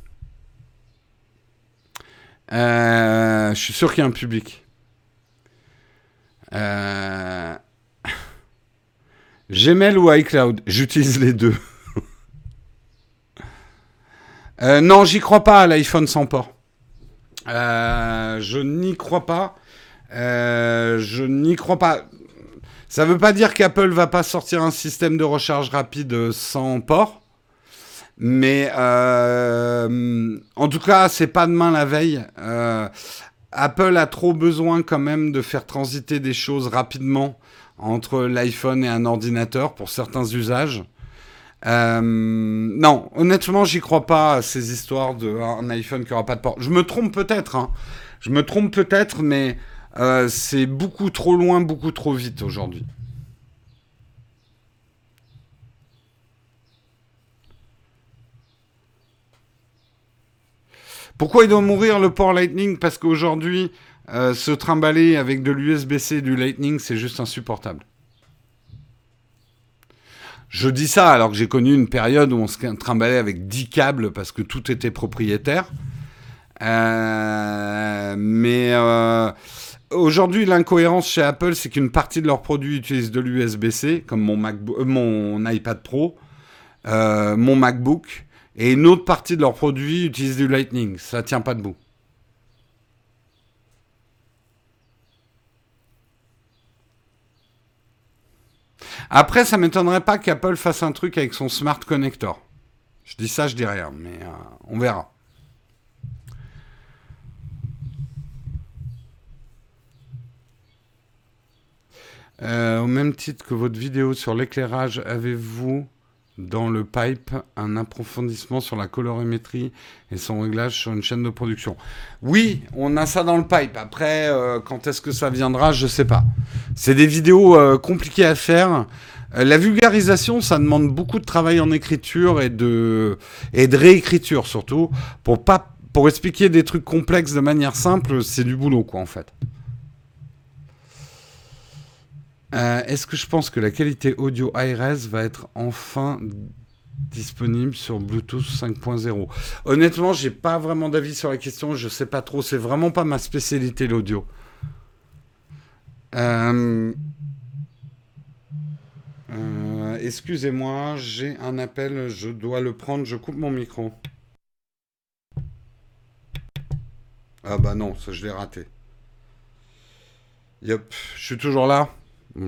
[2.53, 4.65] Euh, je suis sûr qu'il y a un public.
[6.53, 7.57] Euh...
[9.51, 10.61] Gmail ou iCloud?
[10.67, 11.55] J'utilise les deux.
[14.63, 16.55] Euh, non, j'y crois pas à l'iPhone sans port.
[17.45, 19.57] Je n'y crois pas.
[20.13, 22.05] je n'y crois pas.
[22.89, 26.81] Ça ne veut pas dire qu'Apple va pas sortir un système de recharge rapide sans
[26.81, 27.24] port.
[28.18, 32.24] Mais euh, en tout cas, c'est pas demain la veille.
[32.38, 32.88] Euh,
[33.53, 37.38] Apple a trop besoin quand même de faire transiter des choses rapidement
[37.79, 40.85] entre l'iPhone et un ordinateur pour certains usages.
[41.66, 46.57] Euh, non, honnêtement, j'y crois pas ces histoires d'un iPhone qui aura pas de port.
[46.59, 47.70] Je me trompe peut-être, hein.
[48.20, 49.59] Je me trompe peut-être, mais
[50.29, 52.85] c'est beaucoup trop loin, beaucoup trop vite aujourd'hui.
[61.18, 62.79] Pourquoi il doit mourir le port Lightning?
[62.79, 63.70] Parce qu'aujourd'hui,
[64.12, 67.85] euh, se trimballer avec de l'USB-C et du Lightning, c'est juste insupportable.
[70.48, 73.70] Je dis ça alors que j'ai connu une période où on se trimballait avec 10
[73.70, 75.70] câbles parce que tout était propriétaire.
[76.62, 79.33] Euh, mais euh,
[79.90, 84.37] aujourd'hui, l'incohérence chez Apple, c'est qu'une partie de leurs produits utilise de l'USB-C, comme mon,
[84.85, 86.16] mon iPad Pro,
[86.85, 88.24] mon MacBook,
[88.57, 90.99] et une autre partie de leurs produits utilise du Lightning.
[90.99, 91.77] Ça tient pas debout.
[99.11, 102.40] Après, ça m'étonnerait pas qu'Apple fasse un truc avec son Smart Connector.
[103.05, 104.31] Je dis ça, je dis rien, mais euh,
[104.67, 105.12] on verra.
[112.43, 115.87] Euh, au même titre que votre vidéo sur l'éclairage, avez-vous
[116.38, 119.73] dans le pipe un approfondissement sur la colorimétrie
[120.11, 121.77] et son réglage sur une chaîne de production.
[122.23, 123.77] Oui, on a ça dans le pipe.
[123.77, 126.25] Après, euh, quand est-ce que ça viendra, je sais pas.
[126.75, 128.87] C'est des vidéos euh, compliquées à faire.
[129.37, 133.18] Euh, la vulgarisation, ça demande beaucoup de travail en écriture et de,
[133.53, 134.90] et de réécriture surtout.
[135.23, 139.07] Pour, pas, pour expliquer des trucs complexes de manière simple, c'est du boulot, quoi, en
[139.07, 139.33] fait.
[142.55, 146.21] Euh, est-ce que je pense que la qualité audio iRes va être enfin
[147.11, 149.29] disponible sur Bluetooth 5.0
[149.64, 151.75] Honnêtement, j'ai pas vraiment d'avis sur la question.
[151.75, 152.43] Je sais pas trop.
[152.43, 154.25] C'est vraiment pas ma spécialité l'audio.
[156.14, 156.93] Euh,
[159.33, 162.09] euh, excusez-moi, j'ai un appel.
[162.09, 163.05] Je dois le prendre.
[163.05, 163.93] Je coupe mon micro.
[167.43, 168.67] Ah bah non, ça je l'ai raté.
[170.62, 171.90] Yep, je suis toujours là.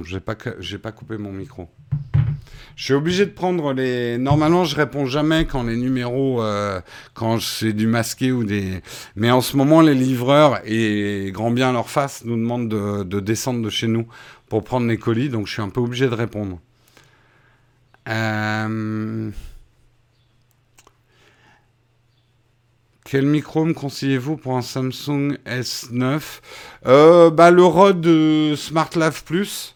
[0.05, 1.69] J'ai pas, j'ai pas coupé mon micro.
[2.77, 4.19] Je suis obligé de prendre les.
[4.19, 6.81] Normalement, je réponds jamais quand les numéros, euh,
[7.15, 8.83] quand c'est du masqué ou des.
[9.17, 13.21] Mais en ce moment, les livreurs et grand bien leur face nous demandent de, de,
[13.21, 14.07] descendre de chez nous
[14.49, 16.61] pour prendre les colis, donc je suis un peu obligé de répondre.
[18.09, 19.31] Euh...
[23.05, 26.21] Quel micro me conseillez-vous pour un Samsung S9
[26.87, 29.76] euh, bah, Le Rode SmartLav Plus.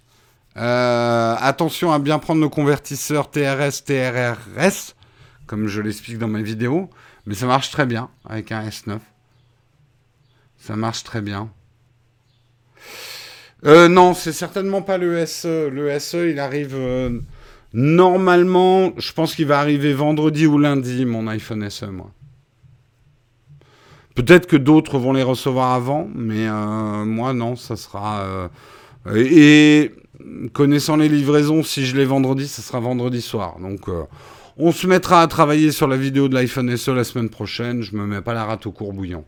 [0.57, 4.95] Euh, attention à bien prendre nos convertisseurs TRS, TRRS,
[5.47, 6.91] comme je l'explique dans mes vidéos.
[7.27, 8.99] Mais ça marche très bien avec un S9.
[10.59, 11.51] Ça marche très bien.
[13.67, 15.69] Euh, non, c'est certainement pas le SE.
[15.69, 16.77] Le SE, il arrive
[17.73, 18.93] normalement.
[18.97, 22.11] Je pense qu'il va arriver vendredi ou lundi, mon iPhone SE, moi.
[24.15, 28.21] Peut-être que d'autres vont les recevoir avant, mais euh, moi non, ça sera.
[28.21, 28.49] Euh,
[29.15, 29.95] et
[30.53, 33.59] connaissant les livraisons, si je les vendredi, ça sera vendredi soir.
[33.61, 34.05] Donc euh,
[34.57, 37.83] on se mettra à travailler sur la vidéo de l'iPhone SE la semaine prochaine.
[37.83, 39.25] Je me mets pas la rate au courbouillon.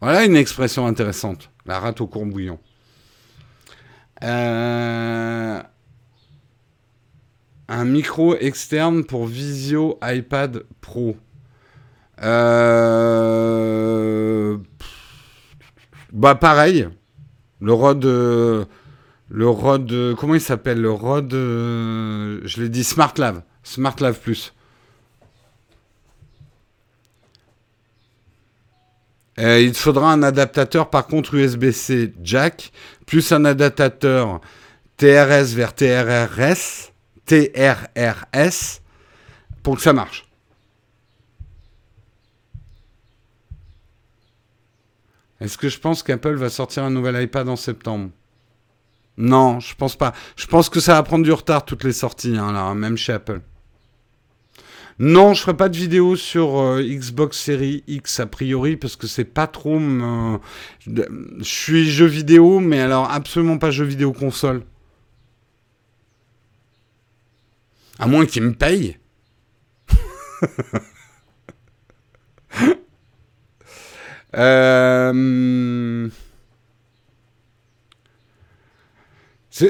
[0.00, 2.58] Voilà une expression intéressante, la rate au courbouillon.
[4.22, 5.64] un
[7.84, 11.16] micro externe pour Visio iPad Pro.
[12.22, 13.40] Euh...
[16.12, 16.88] Bah pareil.
[17.60, 18.04] Le Rod...
[19.30, 19.92] Euh, le Rod...
[19.92, 21.32] Euh, comment il s'appelle Le Rod...
[21.32, 23.42] Euh, je l'ai dit Smart Lave.
[23.62, 24.54] Smart Lave Plus.
[29.42, 32.72] il te faudra un adaptateur par contre USB-C jack,
[33.06, 34.42] plus un adaptateur
[34.98, 36.92] TRS vers TRRS,
[37.24, 38.82] TRRS,
[39.62, 40.28] pour que ça marche.
[45.40, 48.10] Est-ce que je pense qu'Apple va sortir un nouvel iPad en septembre?
[49.20, 50.14] Non, je pense pas.
[50.34, 53.12] Je pense que ça va prendre du retard toutes les sorties, hein, là, même chez
[53.12, 53.42] Apple.
[54.98, 59.06] Non, je ferai pas de vidéo sur euh, Xbox Series X a priori parce que
[59.06, 59.78] c'est pas trop.
[59.78, 61.02] Je
[61.42, 64.62] suis jeu vidéo, mais alors absolument pas jeu vidéo console.
[67.98, 68.98] À moins qu'ils me payent.
[74.36, 76.08] Euh,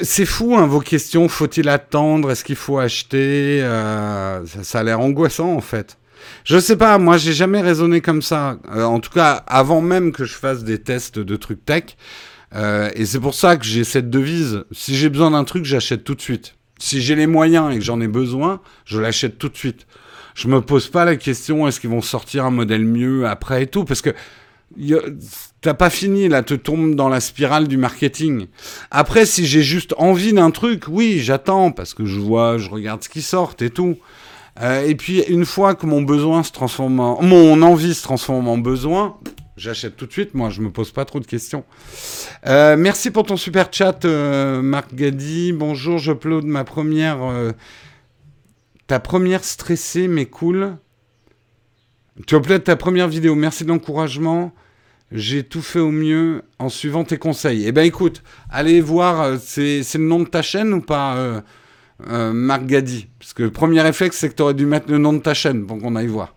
[0.03, 1.29] c'est fou, hein, vos questions.
[1.29, 2.31] Faut-il attendre?
[2.31, 3.61] Est-ce qu'il faut acheter?
[3.63, 5.99] Euh, Ça, a l'air angoissant, en fait.
[6.45, 8.59] Je sais pas, moi, j'ai jamais raisonné comme ça.
[8.75, 11.97] Euh, en tout cas, avant même que je fasse des tests de trucs tech.
[12.95, 14.65] et c'est pour ça que j'ai cette devise.
[14.73, 16.57] Si j'ai besoin d'un truc, j'achète tout de suite.
[16.79, 19.87] Si j'ai les moyens et que j'en ai besoin, je l'achète tout de suite.
[20.35, 23.67] Je me pose pas la question est-ce qu'ils vont sortir un modèle mieux après et
[23.67, 24.11] tout, parce que
[25.63, 28.47] T'as pas fini, là, te tombe dans la spirale du marketing.
[28.91, 33.03] Après, si j'ai juste envie d'un truc, oui, j'attends, parce que je vois, je regarde
[33.05, 33.99] ce qui sort et tout.
[34.63, 37.23] Euh, et puis, une fois que mon besoin se transforme en...
[37.23, 39.19] Mon envie se transforme en besoin,
[39.59, 41.65] j'achète tout de suite, moi, je me pose pas trop de questions.
[42.47, 45.53] Euh, merci pour ton super chat, euh, Marc Gadi.
[45.53, 47.19] Bonjour, je de ma première...
[48.87, 50.79] ta première stressée, mais cool.
[52.27, 53.35] Tu uploades ta première vidéo.
[53.35, 54.53] Merci de l'encouragement.
[55.13, 57.65] J'ai tout fait au mieux en suivant tes conseils.
[57.67, 61.41] Eh ben écoute, allez voir, euh, c'est, le nom de ta chaîne ou pas, euh,
[62.09, 63.09] euh, Marc Gadi?
[63.19, 65.35] Parce que le premier réflexe, c'est que tu aurais dû mettre le nom de ta
[65.35, 66.37] chaîne pour qu'on aille voir.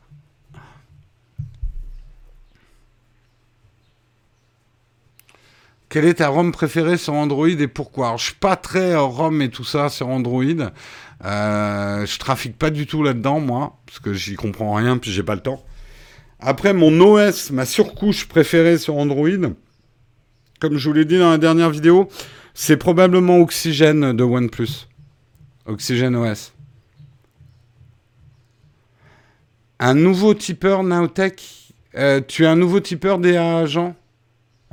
[5.90, 8.08] Quelle est ta ROM préférée sur Android et pourquoi?
[8.08, 10.44] Alors, je suis pas très ROM et tout ça sur Android.
[11.24, 15.22] Euh, je trafique pas du tout là-dedans, moi, parce que j'y comprends rien, puis j'ai
[15.22, 15.64] pas le temps.
[16.46, 19.30] Après, mon OS, ma surcouche préférée sur Android,
[20.60, 22.10] comme je vous l'ai dit dans la dernière vidéo,
[22.54, 24.90] c'est probablement Oxygène de OnePlus.
[25.66, 26.52] Oxygène OS.
[29.80, 31.72] Un nouveau tipeur Nowtech.
[31.96, 33.96] Euh, tu es un nouveau tipeur des agents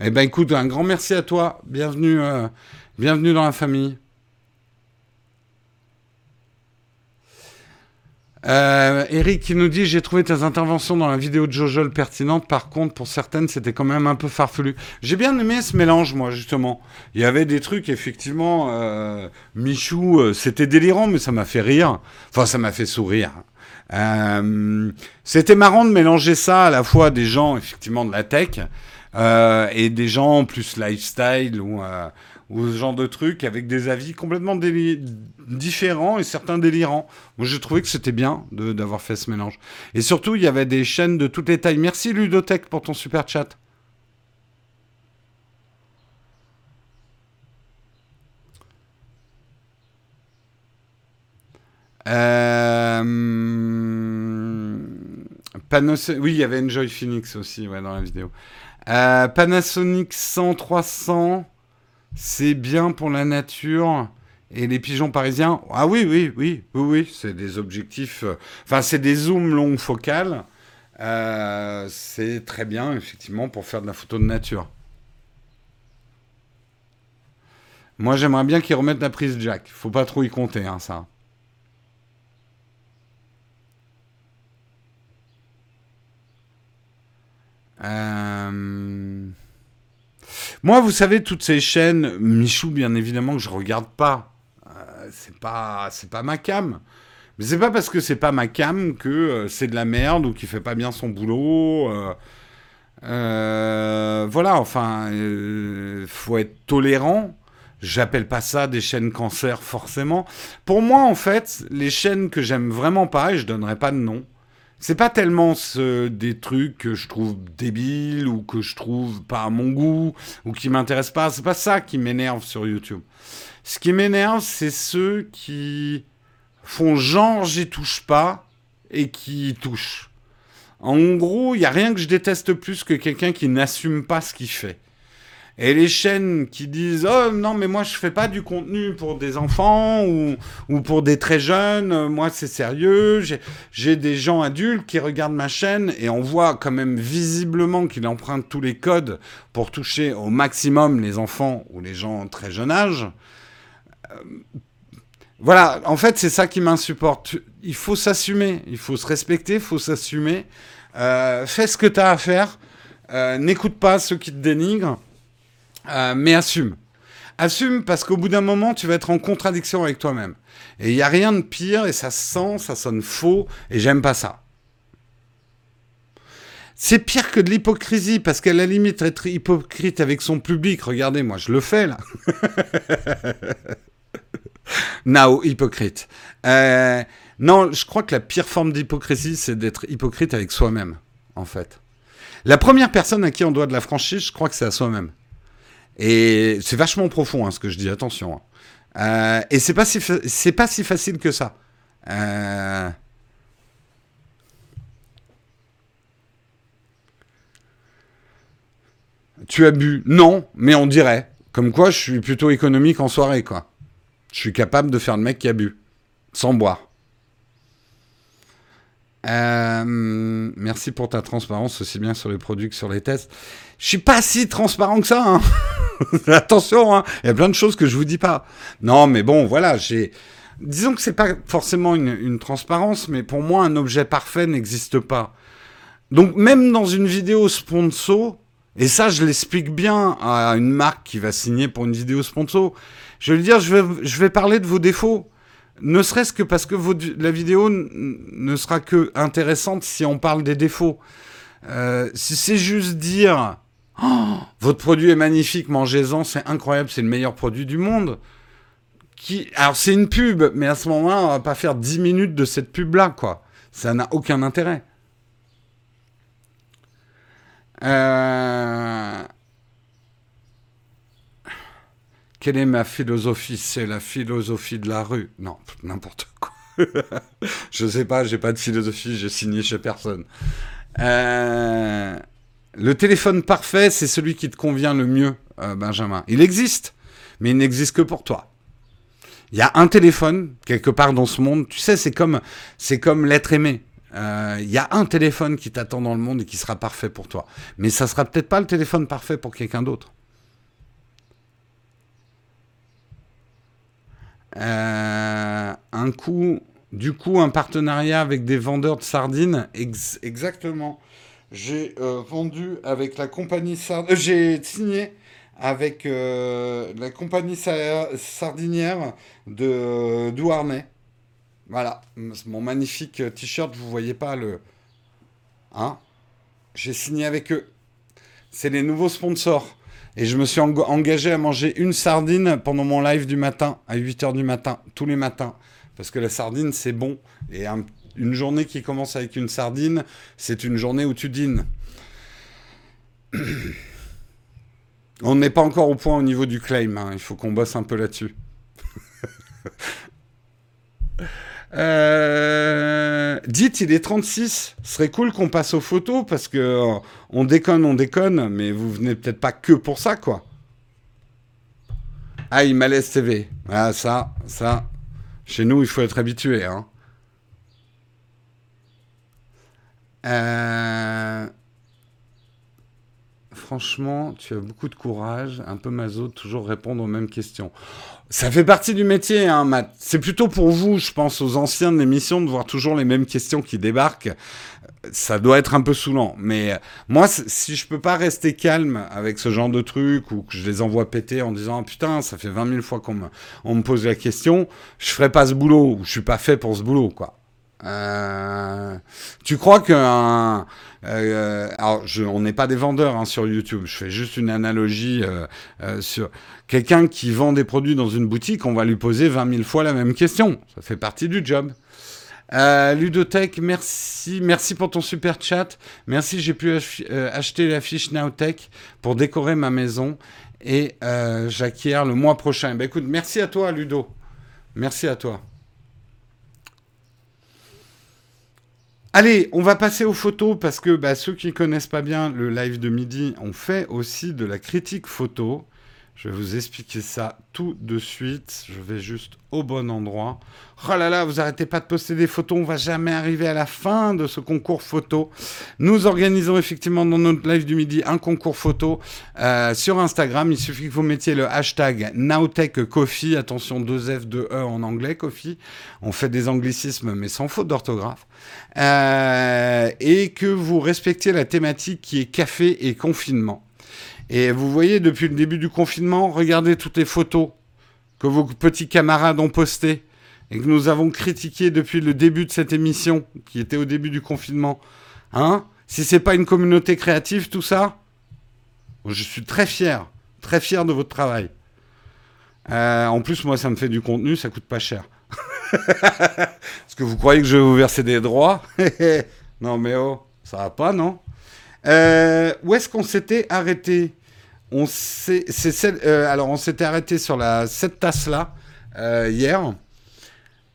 [0.03, 1.61] Eh ben écoute, un grand merci à toi.
[1.65, 2.49] Bienvenue, euh,
[2.99, 3.97] bienvenue dans la famille.
[8.47, 12.49] Euh, Eric qui nous dit j'ai trouvé tes interventions dans la vidéo de Jojol pertinentes.
[12.49, 14.77] Par contre, pour certaines, c'était quand même un peu farfelu.
[15.03, 16.81] J'ai bien aimé ce mélange, moi, justement.
[17.15, 18.69] Il y avait des trucs, effectivement.
[18.71, 22.01] Euh, Michou, euh, c'était délirant, mais ça m'a fait rire.
[22.31, 23.31] Enfin, ça m'a fait sourire.
[23.93, 24.91] Euh,
[25.25, 28.61] c'était marrant de mélanger ça à la fois des gens, effectivement, de la tech
[29.17, 31.83] euh, et des gens plus lifestyle ou
[32.51, 34.59] ou ce genre de trucs avec des avis complètement
[35.49, 37.07] différents et certains délirants.
[37.39, 39.59] Moi, j'ai trouvé que c'était bien d'avoir fait ce mélange.
[39.95, 41.79] Et surtout, il y avait des chaînes de toutes les tailles.
[41.79, 43.57] Merci Ludotech pour ton super chat.
[52.09, 53.05] Euh...
[56.19, 58.33] Oui, il y avait Enjoy Phoenix aussi ouais, dans la vidéo.
[58.89, 61.45] Euh, Panasonic 100 300
[62.15, 64.09] c'est bien pour la nature.
[64.53, 68.83] Et les pigeons parisiens, ah oui, oui, oui, oui, oui, c'est des objectifs, euh, enfin,
[68.83, 70.45] c'est des zooms longues focales.
[71.01, 74.69] Euh, c'est très bien, effectivement, pour faire de la photo de nature.
[77.99, 79.69] Moi, j'aimerais bien qu'ils remettent la prise jack.
[79.69, 81.07] Faut pas trop y compter, hein, ça.
[87.85, 89.20] Euh...
[90.63, 94.33] Moi, vous savez, toutes ces chaînes, Michou, bien évidemment, que je regarde pas.
[94.67, 96.81] Euh, c'est pas, c'est pas ma cam.
[97.39, 100.27] Mais c'est pas parce que c'est pas ma cam que euh, c'est de la merde
[100.27, 101.91] ou qu'il fait pas bien son boulot.
[103.03, 105.11] Euh, voilà, enfin,
[106.07, 107.37] faut être tolérant.
[107.81, 110.27] J'appelle pas ça des chaînes cancer forcément.
[110.67, 113.97] Pour moi, en fait, les chaînes que j'aime vraiment pas, et je donnerai pas de
[113.97, 114.25] nom,
[114.81, 119.45] c'est pas tellement ce, des trucs que je trouve débiles ou que je trouve pas
[119.45, 120.15] à mon goût
[120.47, 121.31] ou qui m'intéressent pas.
[121.31, 123.01] C'est pas ça qui m'énerve sur YouTube.
[123.63, 126.07] Ce qui m'énerve, c'est ceux qui
[126.63, 128.47] font genre j'y touche pas
[128.91, 130.11] et qui y touchent.
[130.81, 134.23] En gros, il y a rien que je déteste plus que quelqu'un qui n'assume pas
[134.23, 134.79] ce qu'il fait.
[135.63, 139.19] Et les chaînes qui disent oh non mais moi je fais pas du contenu pour
[139.19, 140.37] des enfants ou,
[140.71, 143.23] ou pour des très jeunes, moi c'est sérieux,
[143.71, 148.07] j'ai des gens adultes qui regardent ma chaîne et on voit quand même visiblement qu'il
[148.07, 149.21] emprunte tous les codes
[149.53, 153.07] pour toucher au maximum les enfants ou les gens très jeune âge.
[154.11, 154.15] Euh,
[155.41, 157.37] voilà, en fait c'est ça qui m'insupporte.
[157.63, 160.47] Il faut s'assumer, il faut se respecter, il faut s'assumer.
[160.97, 162.59] Euh, fais ce que tu as à faire,
[163.13, 164.99] euh, n'écoute pas ceux qui te dénigrent.
[165.89, 166.77] Euh, mais assume.
[167.39, 170.35] Assume parce qu'au bout d'un moment, tu vas être en contradiction avec toi-même.
[170.79, 174.03] Et il n'y a rien de pire, et ça sent, ça sonne faux, et j'aime
[174.03, 174.43] pas ça.
[176.75, 181.23] C'est pire que de l'hypocrisie, parce qu'à la limite, être hypocrite avec son public, regardez,
[181.23, 181.99] moi je le fais là.
[185.05, 186.09] Now, hypocrite.
[186.47, 187.03] Euh,
[187.39, 190.97] non, je crois que la pire forme d'hypocrisie, c'est d'être hypocrite avec soi-même,
[191.37, 191.81] en fait.
[192.45, 194.71] La première personne à qui on doit de la franchise, je crois que c'est à
[194.71, 195.11] soi-même.
[195.99, 198.37] Et c'est vachement profond hein, ce que je dis, attention.
[198.37, 198.41] Hein.
[198.97, 201.57] Euh, et c'est pas, si pas si facile que ça.
[202.09, 202.91] Euh...
[209.49, 211.31] Tu as bu Non, mais on dirait.
[211.53, 213.71] Comme quoi, je suis plutôt économique en soirée, quoi.
[214.33, 215.77] Je suis capable de faire le mec qui a bu.
[216.33, 216.87] Sans boire.
[219.27, 219.85] Euh,
[220.57, 223.31] merci pour ta transparence, aussi bien sur les produits que sur les tests.
[223.81, 225.25] Je suis pas si transparent que ça.
[225.27, 225.41] Hein.
[226.27, 227.03] Attention, hein.
[227.25, 228.45] il y a plein de choses que je vous dis pas.
[228.83, 230.13] Non, mais bon, voilà, j'ai.
[230.61, 235.35] Disons que c'est pas forcément une, transparence, mais pour moi, un objet parfait n'existe pas.
[236.11, 238.37] Donc, même dans une vidéo sponsor,
[238.77, 242.75] et ça, je l'explique bien à une marque qui va signer pour une vidéo sponsor,
[243.19, 245.31] je veux dire, je vais, je vais parler de vos défauts.
[245.81, 246.77] Ne serait-ce que parce que
[247.19, 250.99] la vidéo ne sera que intéressante si on parle des défauts.
[251.67, 253.57] Euh, si c'est juste dire
[254.03, 258.19] oh, votre produit est magnifique, mangez-en, c'est incroyable, c'est le meilleur produit du monde.
[259.57, 262.45] Alors c'est une pub, mais à ce moment-là, on va pas faire 10 minutes de
[262.45, 263.45] cette pub-là, quoi.
[263.73, 264.83] Ça n'a aucun intérêt.
[267.85, 269.23] Euh...
[272.41, 273.59] Quelle est ma philosophie?
[273.59, 275.31] C'est la philosophie de la rue.
[275.39, 276.53] Non, n'importe quoi.
[277.71, 280.25] je sais pas, j'ai pas de philosophie, j'ai signé chez personne.
[280.99, 282.19] Euh,
[282.75, 286.25] le téléphone parfait, c'est celui qui te convient le mieux, euh, Benjamin.
[286.29, 286.95] Il existe,
[287.41, 288.53] mais il n'existe que pour toi.
[289.53, 291.69] Il y a un téléphone quelque part dans ce monde.
[291.69, 293.83] Tu sais, c'est comme l'être aimé.
[294.15, 297.09] Euh, il y a un téléphone qui t'attend dans le monde et qui sera parfait
[297.11, 297.47] pour toi.
[297.79, 300.13] Mais ça sera peut-être pas le téléphone parfait pour quelqu'un d'autre.
[304.57, 306.61] Euh, un coup,
[306.93, 309.69] Du coup, un partenariat avec des vendeurs de sardines.
[310.23, 310.99] exactement.
[311.53, 314.17] J'ai euh, vendu avec la compagnie sardinière.
[314.17, 315.13] J'ai signé
[315.59, 319.13] avec la compagnie sardinière
[319.47, 320.87] de Douarnay.
[321.69, 322.01] Voilà,
[322.47, 324.61] mon magnifique t-shirt, vous voyez pas le...
[325.73, 325.99] Hein
[326.75, 327.69] J'ai signé avec eux.
[328.51, 329.77] C'est les nouveaux sponsors.
[330.17, 333.97] Et je me suis engagé à manger une sardine pendant mon live du matin, à
[333.97, 335.55] 8h du matin, tous les matins.
[335.97, 337.19] Parce que la sardine, c'est bon.
[337.53, 337.67] Et
[338.21, 340.05] une journée qui commence avec une sardine,
[340.37, 341.65] c'est une journée où tu dînes.
[345.23, 346.97] On n'est pas encore au point au niveau du claim.
[346.97, 347.11] Hein.
[347.13, 348.35] Il faut qu'on bosse un peu là-dessus.
[351.73, 354.75] Euh, dites, il est 36.
[354.83, 356.99] Ce serait cool qu'on passe aux photos parce que euh,
[357.29, 360.45] on déconne, on déconne, mais vous venez peut-être pas que pour ça, quoi.
[362.51, 363.49] Ah, malaise TV.
[363.69, 364.91] Ah, ça, ça.
[365.45, 366.87] Chez nous, il faut être habitué, hein.
[370.27, 371.47] Euh,
[373.53, 377.71] franchement, tu as beaucoup de courage, un peu maso, toujours répondre aux mêmes questions.
[378.29, 379.93] Ça fait partie du métier, hein, Matt.
[379.99, 383.27] C'est plutôt pour vous, je pense, aux anciens de l'émission, de voir toujours les mêmes
[383.27, 384.31] questions qui débarquent.
[385.11, 386.37] Ça doit être un peu saoulant.
[386.39, 386.77] Mais euh,
[387.09, 390.69] moi, si je peux pas rester calme avec ce genre de truc ou que je
[390.69, 393.27] les envoie péter en disant ah, putain, ça fait 20 000 fois qu'on me,
[393.65, 394.69] on me pose la question,
[394.99, 397.40] je ferai pas ce boulot ou je suis pas fait pour ce boulot, quoi.
[397.85, 398.97] Euh,
[399.45, 400.67] tu crois qu'un
[401.03, 403.83] euh, alors, on n'est pas des vendeurs hein, sur YouTube.
[403.85, 406.31] Je fais juste une analogie euh, sur
[406.67, 408.67] quelqu'un qui vend des produits dans une boutique.
[408.67, 410.61] On va lui poser 20 000 fois la même question.
[410.75, 411.73] Ça fait partie du job.
[412.53, 415.79] Ludotech, merci, merci pour ton super chat.
[416.07, 416.73] Merci, j'ai pu
[417.33, 418.71] acheter la fiche Nowtech
[419.01, 420.19] pour décorer ma maison
[420.61, 420.97] et
[421.47, 422.75] j'acquiers le mois prochain.
[422.75, 424.09] Ben écoute, merci à toi, Ludo.
[424.75, 425.41] Merci à toi.
[429.13, 432.49] Allez, on va passer aux photos parce que bah, ceux qui connaissent pas bien le
[432.49, 435.67] live de midi, on fait aussi de la critique photo.
[436.23, 438.67] Je vais vous expliquer ça tout de suite.
[438.69, 440.39] Je vais juste au bon endroit.
[440.87, 442.59] Oh là là, vous arrêtez pas de poster des photos.
[442.59, 445.31] On va jamais arriver à la fin de ce concours photo.
[445.79, 449.01] Nous organisons effectivement dans notre live du midi un concours photo
[449.39, 450.53] euh, sur Instagram.
[450.53, 453.37] Il suffit que vous mettiez le hashtag NowTechCoffee.
[453.37, 455.57] Attention, 2 F, 2 E en anglais, Coffee.
[456.03, 458.27] On fait des anglicismes, mais sans faute d'orthographe.
[458.77, 463.65] Euh, et que vous respectiez la thématique qui est café et confinement.
[464.33, 467.51] Et vous voyez, depuis le début du confinement, regardez toutes les photos
[468.21, 470.05] que vos petits camarades ont postées
[470.53, 474.09] et que nous avons critiquées depuis le début de cette émission, qui était au début
[474.09, 474.81] du confinement.
[475.33, 475.65] Hein?
[475.89, 477.99] Si c'est pas une communauté créative, tout ça,
[479.05, 480.07] je suis très fier,
[480.41, 481.51] très fier de votre travail.
[482.71, 485.09] Euh, en plus, moi, ça me fait du contenu, ça coûte pas cher.
[485.73, 488.63] Est-ce que vous croyez que je vais vous verser des droits?
[489.63, 491.19] Non, mais oh, ça va pas, non?
[491.87, 494.15] Euh, Où est-ce qu'on s'était arrêté?
[494.73, 495.45] On s'est,
[495.85, 498.55] euh, alors on s'était arrêté sur la, cette tasse-là
[498.97, 499.75] euh, hier.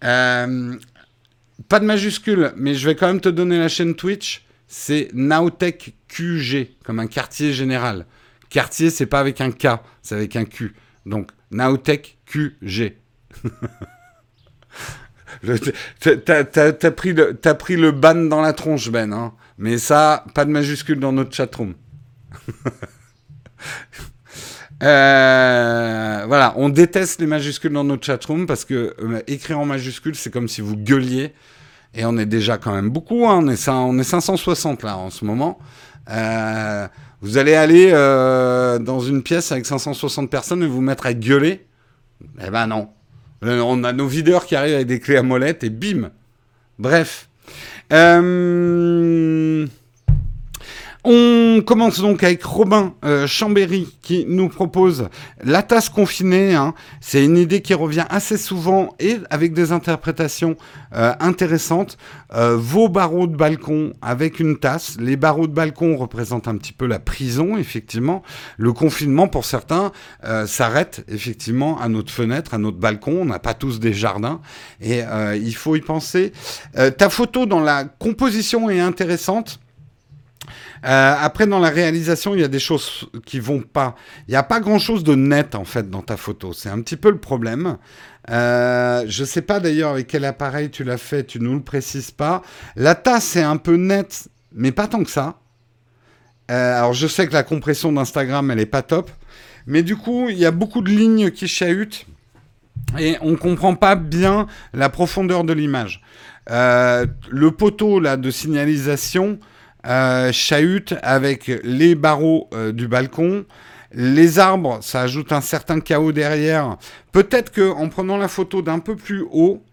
[0.03, 0.75] Euh,
[1.69, 4.45] pas de majuscule, mais je vais quand même te donner la chaîne Twitch.
[4.67, 8.05] C'est Nowtech QG, comme un quartier général.
[8.49, 9.67] Quartier, c'est pas avec un K,
[10.01, 10.73] c'est avec un Q.
[11.05, 12.95] Donc, Nowtech QG.
[16.03, 19.13] T'as pris, le, as pris le ban dans la tronche, Ben.
[19.13, 19.33] Hein.
[19.57, 21.75] Mais ça, pas de majuscule dans notre chatroom.
[24.84, 30.16] Euh, voilà, on déteste les majuscules dans notre chatroom parce que euh, écrire en majuscule,
[30.16, 31.34] c'est comme si vous gueuliez.
[31.93, 33.39] Et on est déjà quand même beaucoup, hein.
[33.41, 35.59] on, est on est 560 là en ce moment.
[36.11, 36.88] Euh,
[37.22, 41.66] vous allez aller dans une pièce avec 560 personnes et vous mettre à gueuler?
[42.45, 42.89] Eh ben non.
[43.41, 46.11] On a nos videurs qui arrivent avec des clés à molette et bim
[46.78, 47.30] Bref.
[51.07, 55.09] On commence donc avec Robin euh, Chambéry qui nous propose
[55.43, 56.55] la tasse confinée.
[56.55, 56.73] Hein.
[56.99, 60.55] C'est une idée qui revient assez souvent et avec des interprétations
[60.95, 61.99] euh, intéressantes.
[62.33, 64.97] Euh, vos barreaux de balcon avec une tasse.
[64.99, 68.23] Les barreaux de balcon représentent un petit peu la prison, effectivement.
[68.57, 69.91] Le confinement, pour certains,
[70.47, 73.19] s'arrête effectivement à notre fenêtre, à notre balcon.
[73.21, 74.41] On n'a pas tous des jardins
[74.81, 75.01] et
[75.35, 76.31] il faut y penser.
[76.73, 79.59] ta photo dans la composition est intéressante.
[80.86, 83.95] Euh, après, dans la réalisation, il y a des choses qui vont pas.
[84.27, 86.53] Il n'y a pas grand-chose de net, en fait, dans ta photo.
[86.53, 87.77] C'est un petit peu le problème.
[88.29, 91.55] Euh, je ne sais pas d'ailleurs avec quel appareil tu l'as fait, tu ne nous
[91.55, 92.43] le précises pas.
[92.75, 95.39] La tasse est un peu nette, mais pas tant que ça.
[96.51, 99.09] Euh, alors, je sais que la compression d'Instagram, elle n'est pas top.
[99.65, 102.05] Mais du coup, il y a beaucoup de lignes qui chahutent.
[102.99, 106.03] et on comprend pas bien la profondeur de l'image.
[106.47, 109.39] Le poteau là de signalisation
[109.86, 110.31] euh,
[111.01, 113.45] avec les barreaux euh, du balcon.
[113.91, 116.77] Les arbres, ça ajoute un certain chaos derrière.
[117.11, 119.63] Peut-être que en prenant la photo d'un peu plus haut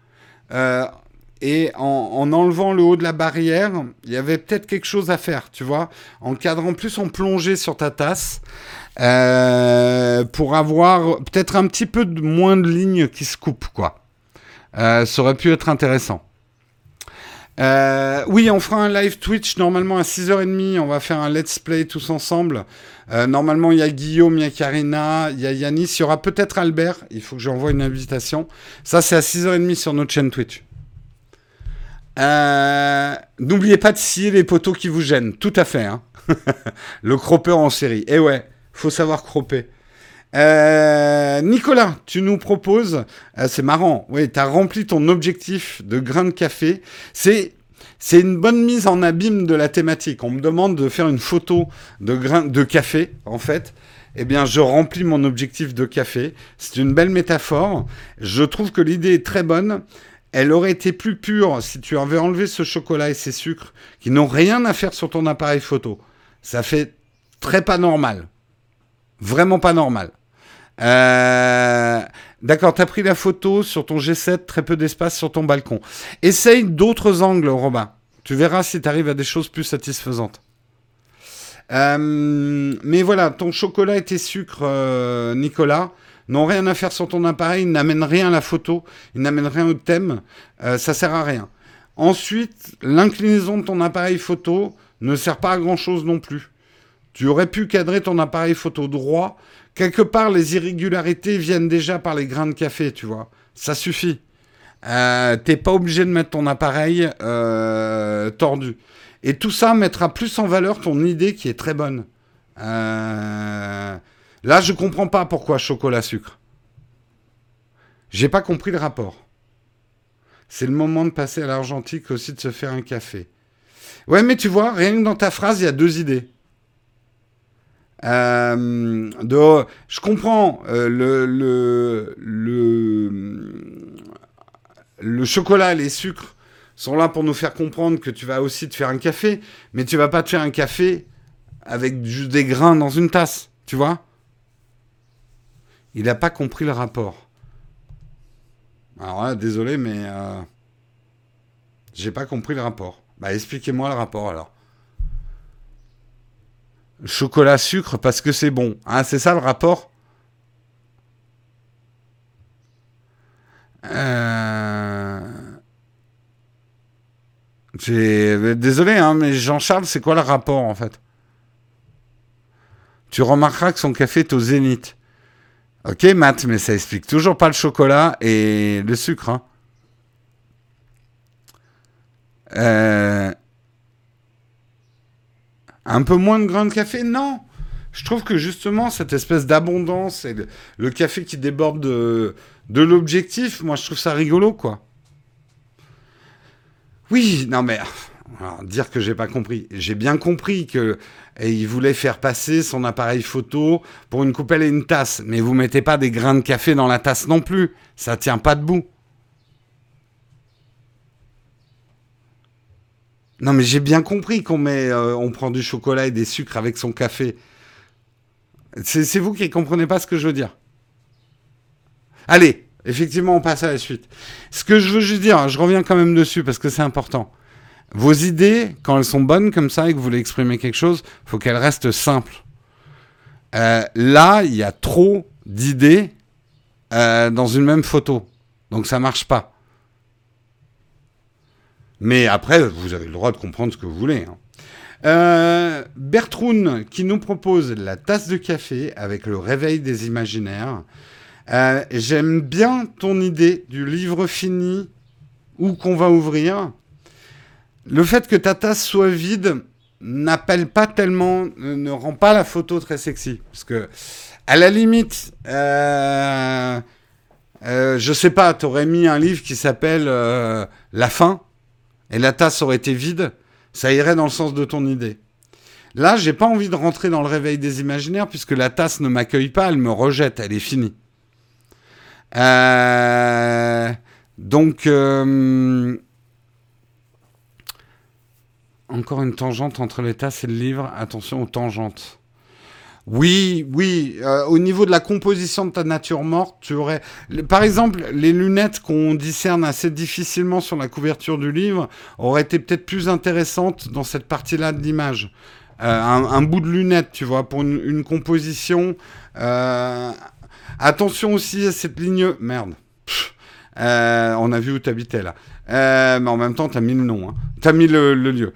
[1.41, 3.71] et en, enlevant le haut de la barrière,
[4.05, 5.89] il y avait peut-être quelque chose à faire, tu vois,
[6.21, 8.39] en cadrant plus en plongée sur ta tasse.
[8.95, 13.95] pour avoir peut-être un petit peu de moins de lignes qui se coupent, quoi.
[14.73, 16.23] ça aurait pu être intéressant.
[17.59, 20.79] Euh, oui, on fera un live Twitch normalement à 6h30.
[20.79, 22.65] On va faire un let's play tous ensemble.
[23.11, 25.95] Euh, normalement, il y a Guillaume, il y a Karina, il y a Yanis.
[25.97, 26.97] Il y aura peut-être Albert.
[27.11, 28.47] Il faut que j'envoie une invitation.
[28.83, 30.63] Ça, c'est à 6h30 sur notre chaîne Twitch.
[32.19, 35.33] Euh, n'oubliez pas de scier les poteaux qui vous gênent.
[35.33, 35.85] Tout à fait.
[35.85, 36.01] Hein.
[37.01, 38.03] Le croppeur en série.
[38.07, 39.67] Eh ouais, faut savoir cropper.
[40.33, 43.05] Nicolas, tu nous proposes,
[43.47, 46.81] c'est marrant, oui, tu as rempli ton objectif de grain de café.
[47.13, 47.53] C'est
[48.05, 50.25] c'est une bonne mise en abîme de la thématique.
[50.25, 51.69] On me demande de faire une photo
[52.01, 53.73] de grain de café, en fait.
[54.17, 56.33] Eh bien, je remplis mon objectif de café.
[56.57, 57.87] C'est une belle métaphore.
[58.19, 59.83] Je trouve que l'idée est très bonne.
[60.33, 64.11] Elle aurait été plus pure si tu avais enlevé ce chocolat et ces sucres qui
[64.11, 65.97] n'ont rien à faire sur ton appareil photo.
[66.41, 66.95] Ça fait
[67.39, 68.27] très pas normal.
[69.21, 70.11] Vraiment pas normal.
[70.81, 72.01] Euh,
[72.43, 75.79] D'accord, t'as pris la photo sur ton G7, très peu d'espace sur ton balcon.
[76.21, 77.91] Essaye d'autres angles, Robin.
[78.25, 80.41] Tu verras si tu arrives à des choses plus satisfaisantes.
[81.71, 85.91] Euh, mais voilà, ton chocolat et tes sucres, euh, Nicolas,
[86.27, 88.83] n'ont rien à faire sur ton appareil, ils n'amènent rien à la photo,
[89.15, 90.21] ils n'amènent rien au thème,
[90.63, 91.47] euh, ça sert à rien.
[91.95, 96.51] Ensuite, l'inclinaison de ton appareil photo ne sert pas à grand chose non plus.
[97.13, 99.37] Tu aurais pu cadrer ton appareil photo droit
[99.75, 103.29] quelque part, les irrégularités viennent déjà par les grains de café, tu vois.
[103.55, 104.19] Ça suffit.
[104.85, 108.77] Euh, T'es pas obligé de mettre ton appareil euh, tordu.
[109.23, 112.05] Et tout ça mettra plus en valeur ton idée qui est très bonne.
[112.59, 113.97] Euh,
[114.43, 116.39] là, je comprends pas pourquoi chocolat-sucre.
[118.09, 119.25] J'ai pas compris le rapport.
[120.49, 123.29] C'est le moment de passer à l'argentique aussi de se faire un café.
[124.07, 126.29] Ouais, mais tu vois, rien que dans ta phrase, il y a deux idées.
[128.03, 129.09] Euh,
[129.87, 133.95] je comprends euh, le, le, le,
[134.99, 136.35] le, chocolat, les sucres
[136.75, 139.39] sont là pour nous faire comprendre que tu vas aussi te faire un café,
[139.73, 141.07] mais tu vas pas te faire un café
[141.61, 144.05] avec juste des grains dans une tasse, tu vois?
[145.93, 147.29] Il n'a pas compris le rapport.
[148.99, 150.41] Alors là, désolé, mais euh,
[151.93, 153.01] j'ai pas compris le rapport.
[153.17, 154.52] Bah expliquez-moi le rapport alors
[157.05, 158.77] chocolat sucre parce que c'est bon.
[158.85, 159.91] Hein, c'est ça le rapport?
[163.85, 165.19] Euh...
[168.55, 171.01] Désolé, hein, mais Jean-Charles, c'est quoi le rapport en fait?
[173.09, 174.95] Tu remarqueras que son café est au zénith.
[175.85, 179.29] Ok, Matt, mais ça explique toujours pas le chocolat et le sucre.
[179.29, 179.41] Hein.
[182.55, 183.33] Euh...
[185.85, 187.41] Un peu moins de grains de café Non
[187.91, 190.35] Je trouve que justement, cette espèce d'abondance et
[190.77, 192.35] le, café qui déborde de,
[192.69, 194.85] l'objectif, moi je trouve ça rigolo, quoi.
[197.11, 197.79] Oui, non mais
[198.63, 199.67] dire que j'ai pas compris.
[199.71, 200.97] J'ai bien compris que
[201.67, 205.81] voulait faire passer son appareil photo pour une coupelle et une tasse, mais vous mettez
[205.81, 207.75] pas des grains de café dans la tasse non plus.
[207.95, 208.85] Ça tient pas debout.
[213.43, 216.55] Non, mais j'ai bien compris qu'on met, euh, on prend du chocolat et des sucres
[216.55, 217.35] avec son café.
[218.81, 220.55] C'est vous qui ne comprenez pas ce que je veux dire.
[222.29, 224.07] Allez, effectivement, on passe à la suite.
[224.49, 227.33] Ce que je veux juste dire, je reviens quand même dessus parce que c'est important.
[227.93, 231.03] Vos idées, quand elles sont bonnes comme ça et que vous voulez exprimer quelque chose,
[231.25, 232.45] faut qu'elles restent simples.
[233.55, 236.11] Euh, là, il y a trop d'idées
[236.93, 238.25] euh, dans une même photo.
[238.71, 239.52] Donc ça marche pas.
[242.03, 244.25] Mais après, vous avez le droit de comprendre ce que vous voulez.
[244.27, 244.37] Hein.
[245.05, 250.83] Euh, Bertroun qui nous propose la tasse de café avec le réveil des imaginaires.
[251.49, 254.89] Euh, j'aime bien ton idée du livre fini
[255.57, 256.73] ou qu'on va ouvrir.
[257.85, 259.63] Le fait que ta tasse soit vide
[260.01, 263.39] n'appelle pas tellement, ne rend pas la photo très sexy.
[263.49, 263.87] Parce que,
[264.45, 266.81] à la limite, euh,
[267.65, 271.39] euh je sais pas, t'aurais mis un livre qui s'appelle La fin
[272.09, 273.31] et la tasse aurait été vide,
[273.73, 275.19] ça irait dans le sens de ton idée.
[275.95, 279.09] Là, j'ai pas envie de rentrer dans le réveil des imaginaires puisque la tasse ne
[279.09, 280.93] m'accueille pas, elle me rejette, elle est finie.
[284.37, 284.87] donc,
[288.93, 290.91] encore une tangente entre les tasses et le livre.
[290.95, 292.19] Attention aux tangentes.
[293.05, 294.17] Oui, oui.
[294.21, 297.01] Euh, au niveau de la composition de ta nature morte, tu aurais,
[297.49, 302.59] par exemple, les lunettes qu'on discerne assez difficilement sur la couverture du livre auraient été
[302.59, 305.33] peut-être plus intéressantes dans cette partie-là de l'image.
[305.81, 308.95] Euh, un, bout de lunette, tu vois, pour une, composition.
[309.37, 310.11] Euh,
[310.79, 312.35] attention aussi à cette ligne.
[312.39, 312.73] Merde.
[313.75, 315.35] on a vu où tu habitais là.
[315.67, 317.29] mais en même temps, tu as mis le nom.
[317.29, 317.35] Hein.
[317.61, 318.53] Tu as mis le, lieu.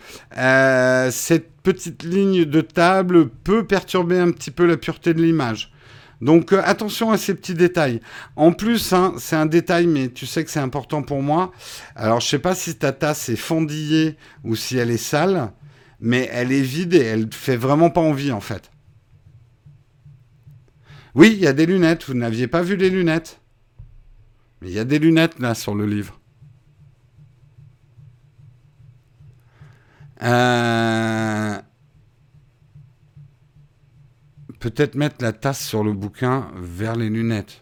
[1.11, 5.73] cette petite ligne de table peut perturber un petit peu la pureté de l'image.
[6.21, 7.99] Donc euh, attention à ces petits détails.
[8.37, 11.51] En plus, hein, c'est un détail, mais tu sais que c'est important pour moi.
[11.97, 14.15] Alors je sais pas si ta tasse est fendillée
[14.45, 15.51] ou si elle est sale,
[15.99, 18.71] mais elle est vide et elle fait vraiment pas envie en fait.
[21.15, 22.05] Oui, il y a des lunettes.
[22.05, 23.41] Vous n'aviez pas vu les lunettes
[24.61, 26.17] Mais il y a des lunettes là sur le livre.
[30.23, 31.57] Euh,
[34.59, 37.61] peut-être mettre la tasse sur le bouquin vers les lunettes.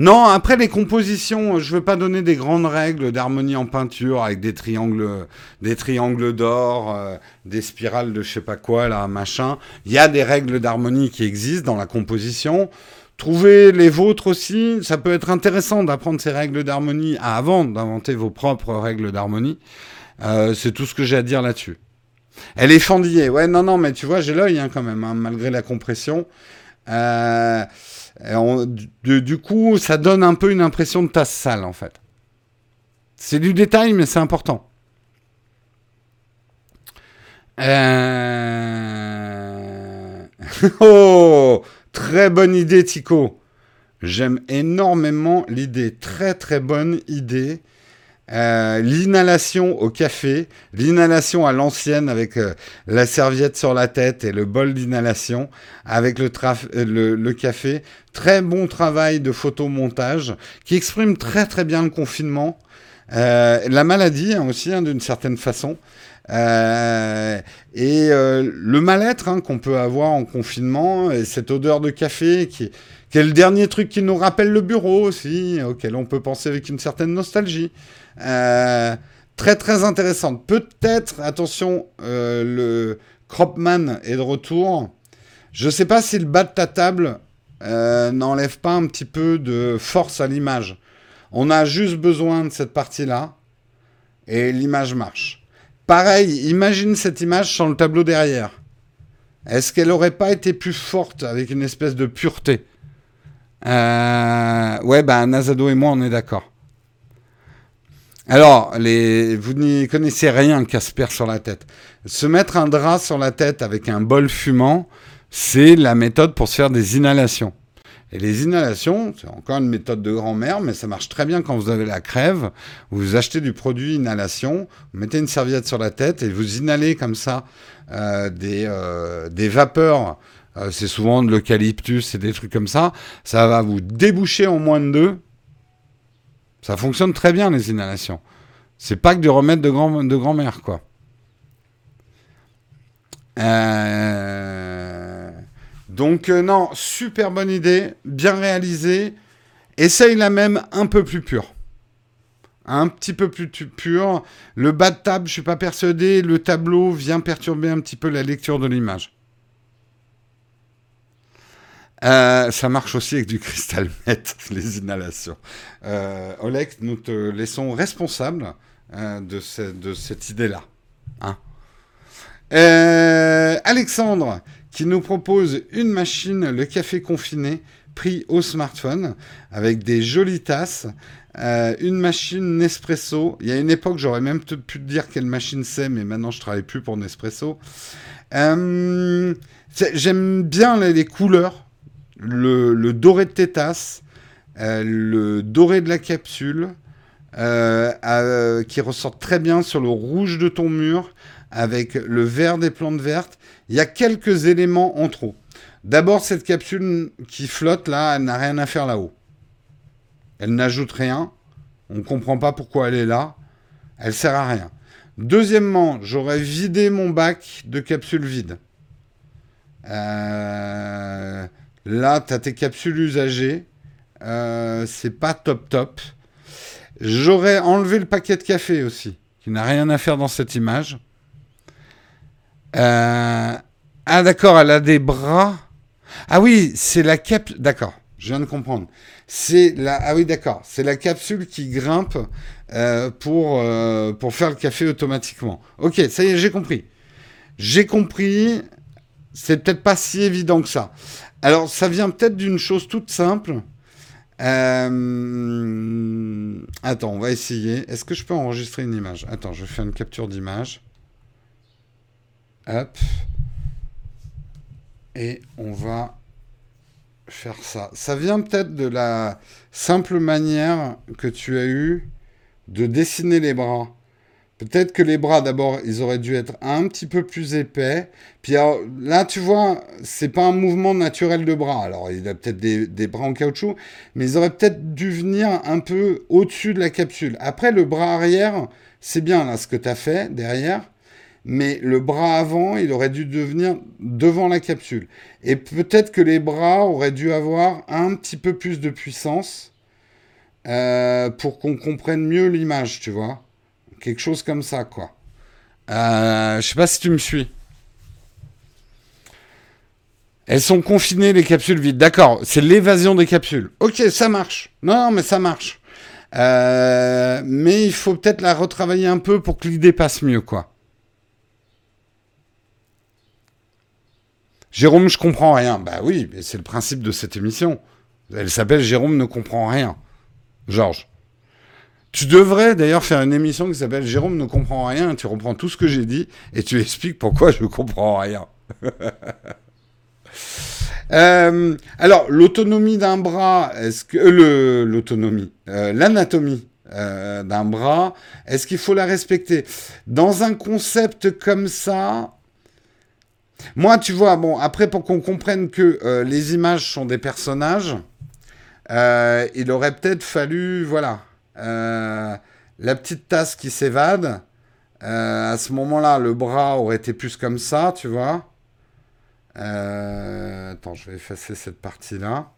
[0.00, 4.22] Non, après les compositions, je ne veux pas donner des grandes règles d'harmonie en peinture
[4.22, 5.26] avec des triangles,
[5.60, 9.58] des triangles d'or, euh, des spirales de je sais pas quoi là, machin.
[9.86, 12.70] Il y a des règles d'harmonie qui existent dans la composition.
[13.16, 14.78] Trouvez les vôtres aussi.
[14.82, 19.58] Ça peut être intéressant d'apprendre ces règles d'harmonie avant d'inventer vos propres règles d'harmonie.
[20.22, 21.78] Euh, c'est tout ce que j'ai à dire là-dessus.
[22.56, 23.28] Elle est fendillée.
[23.28, 26.26] Ouais, non, non, mais tu vois, j'ai l'œil hein, quand même, hein, malgré la compression.
[26.88, 27.64] Euh,
[29.02, 32.00] du, coup, ça donne un peu une impression de tasse sale, en fait.
[33.16, 34.68] C'est du détail, mais c'est important.
[37.60, 38.58] Euh...
[40.80, 41.62] oh
[41.92, 43.40] Très bonne idée, Tico.
[44.02, 45.94] J'aime énormément l'idée.
[45.94, 47.60] Très, très bonne idée.
[48.30, 52.52] Euh, l'inhalation au café, l'inhalation à l'ancienne avec euh,
[52.86, 55.48] la serviette sur la tête et le bol d'inhalation
[55.86, 56.30] avec le,
[56.76, 57.82] euh, le, café.
[58.12, 62.58] Très bon travail de photomontage qui exprime très très bien le confinement.
[63.10, 65.78] la maladie hein, aussi hein, d'une certaine façon.
[66.28, 66.34] et
[67.74, 72.64] le mal-être hein, qu'on peut avoir en confinement, et cette odeur de café qui
[73.14, 76.68] est le dernier truc qui nous rappelle le bureau aussi, auquel on peut penser avec
[76.68, 77.70] une certaine nostalgie.
[78.20, 78.96] Euh,
[79.36, 80.46] très très intéressante.
[80.46, 82.98] Peut-être, attention, euh, le
[83.28, 84.90] Cropman est de retour.
[85.52, 87.20] Je ne sais pas si le bas de ta table
[87.62, 90.80] euh, n'enlève pas un petit peu de force à l'image.
[91.32, 93.36] On a juste besoin de cette partie-là
[94.26, 95.44] et l'image marche.
[95.86, 98.50] Pareil, imagine cette image sans le tableau derrière.
[99.46, 102.66] Est-ce qu'elle n'aurait pas été plus forte avec une espèce de pureté?
[103.64, 106.50] Ouais, ben Nazado et moi, on est d'accord.
[108.30, 111.66] Alors, vous n'y connaissez rien, Casper sur la tête.
[112.04, 114.86] Se mettre un drap sur la tête avec un bol fumant,
[115.30, 117.54] c'est la méthode pour se faire des inhalations.
[118.12, 121.56] Et les inhalations, c'est encore une méthode de grand-mère, mais ça marche très bien quand
[121.56, 122.50] vous avez la crève.
[122.90, 126.96] Vous achetez du produit inhalation, vous mettez une serviette sur la tête et vous inhalez
[126.96, 127.46] comme ça
[127.92, 130.18] euh, des, euh, des vapeurs.
[130.58, 132.92] Euh, c'est souvent de l'eucalyptus et des trucs comme ça.
[133.24, 135.18] Ça va vous déboucher en moins de deux
[136.68, 138.20] ça fonctionne très bien, les inhalations.
[138.76, 140.82] C'est pas que du remède de, grand, de grand-mère, quoi.
[143.38, 145.30] Euh,
[145.88, 149.14] donc, euh, non, super bonne idée, bien réalisée.
[149.78, 151.54] Essaye la même un peu plus pure.
[152.66, 154.22] Un petit peu plus pure.
[154.54, 156.20] Le bas de table, je suis pas persuadé.
[156.20, 159.17] Le tableau vient perturber un petit peu la lecture de l'image.
[162.04, 165.36] Euh, ça marche aussi avec du cristal net, les inhalations.
[165.84, 168.54] Euh, Oleg, nous te laissons responsable
[168.94, 169.40] euh, de,
[169.72, 170.62] de, cette idée-là.
[171.20, 171.36] Hein.
[173.64, 174.40] Alexandre,
[174.70, 177.62] qui nous propose une machine, le café confiné,
[177.94, 179.16] pris au smartphone,
[179.50, 180.86] avec des jolies tasses,
[181.36, 183.36] une machine Nespresso.
[183.40, 186.30] Il y a une époque, j'aurais même pu te dire quelle machine c'est, mais maintenant
[186.30, 187.58] je travaille plus pour Nespresso.
[188.32, 189.34] J'aime
[190.44, 191.67] bien les couleurs
[192.18, 193.52] le, doré de tes
[194.60, 196.70] euh, le doré de la capsule,
[197.36, 201.14] euh, qui ressort très bien sur le rouge de ton mur,
[201.50, 203.38] avec le vert des plantes vertes.
[203.68, 205.34] Il y a quelques éléments en trop.
[205.84, 209.12] D'abord, cette capsule qui flotte là, elle n'a rien à faire là-haut.
[210.38, 211.32] Elle n'ajoute rien.
[211.88, 213.36] On ne comprend pas pourquoi elle est là.
[213.98, 214.70] Elle sert à rien.
[215.16, 218.58] Deuxièmement, j'aurais vidé mon bac de capsules vides.
[219.88, 221.46] Euh,
[221.88, 223.64] Là, tu as tes capsules usagées.
[224.20, 226.02] Euh, c'est pas top top.
[227.00, 230.98] J'aurais enlevé le paquet de café aussi, qui n'a rien à faire dans cette image.
[232.76, 233.54] Euh,
[234.04, 235.56] ah d'accord, elle a des bras.
[236.28, 237.50] Ah oui, c'est la cap.
[237.56, 238.86] D'accord, je viens de comprendre.
[239.26, 239.94] C'est la.
[239.94, 240.60] Ah oui, d'accord.
[240.64, 242.18] C'est la capsule qui grimpe
[242.74, 245.62] euh, pour euh, pour faire le café automatiquement.
[245.78, 246.84] Ok, ça y est, j'ai compris.
[247.56, 248.60] J'ai compris.
[249.32, 250.92] C'est peut-être pas si évident que ça.
[251.42, 253.62] Alors, ça vient peut-être d'une chose toute simple.
[254.40, 255.00] Euh,
[256.82, 257.88] attends, on va essayer.
[257.90, 259.24] Est-ce que je peux enregistrer une image?
[259.28, 260.80] Attends, je fais une capture d'image.
[262.66, 262.98] Hop.
[265.14, 266.18] Et on va
[267.28, 267.90] faire ça.
[267.92, 269.40] Ça vient peut-être de la
[269.72, 272.08] simple manière que tu as eu
[272.68, 273.88] de dessiner les bras.
[274.58, 278.08] Peut-être que les bras, d'abord, ils auraient dû être un petit peu plus épais.
[278.42, 278.54] Puis
[279.00, 281.84] là, tu vois, c'est pas un mouvement naturel de bras.
[281.84, 283.76] Alors, il a peut-être des, bras en caoutchouc,
[284.16, 287.36] mais ils auraient peut-être dû venir un peu au-dessus de la capsule.
[287.38, 288.66] Après, le bras arrière,
[289.00, 290.90] c'est bien là ce que tu as fait derrière.
[291.44, 295.06] Mais le bras avant, il aurait dû devenir devant la capsule.
[295.44, 299.72] Et peut-être que les bras auraient dû avoir un petit peu plus de puissance
[300.66, 303.42] euh, pour qu'on comprenne mieux l'image, tu vois.
[304.00, 305.10] Quelque chose comme ça, quoi.
[305.90, 307.50] Euh, je sais pas si tu me suis.
[310.46, 311.98] Elles sont confinées, les capsules vides.
[311.98, 313.70] D'accord, c'est l'évasion des capsules.
[313.80, 314.70] Ok, ça marche.
[314.82, 315.80] Non, mais ça marche.
[316.34, 320.72] Euh, mais il faut peut-être la retravailler un peu pour que l'idée passe mieux, quoi.
[324.70, 325.78] Jérôme, je comprends rien.
[325.78, 327.80] Bah oui, c'est le principe de cette émission.
[328.34, 329.96] Elle s'appelle Jérôme ne comprend rien.
[330.68, 331.07] Georges.
[332.12, 335.14] Tu devrais d'ailleurs faire une émission qui s'appelle Jérôme ne comprend rien.
[335.14, 338.46] Tu reprends tout ce que j'ai dit et tu expliques pourquoi je ne comprends rien.
[341.12, 348.14] euh, alors, l'autonomie d'un bras, est-ce que euh, l'autonomie, euh, l'anatomie d'un bras,
[348.46, 349.66] est-ce qu'il faut la respecter?
[350.06, 352.32] Dans un concept comme ça,
[353.76, 357.94] moi, tu vois, bon, après, pour qu'on comprenne que les images sont des personnages,
[358.88, 361.20] il aurait peut-être fallu, voilà,
[361.58, 364.42] la petite tasse qui s'évade.
[365.00, 368.50] à ce moment-là, le bras aurait été plus comme ça, tu vois.
[369.54, 372.50] attends, je vais effacer cette partie-là.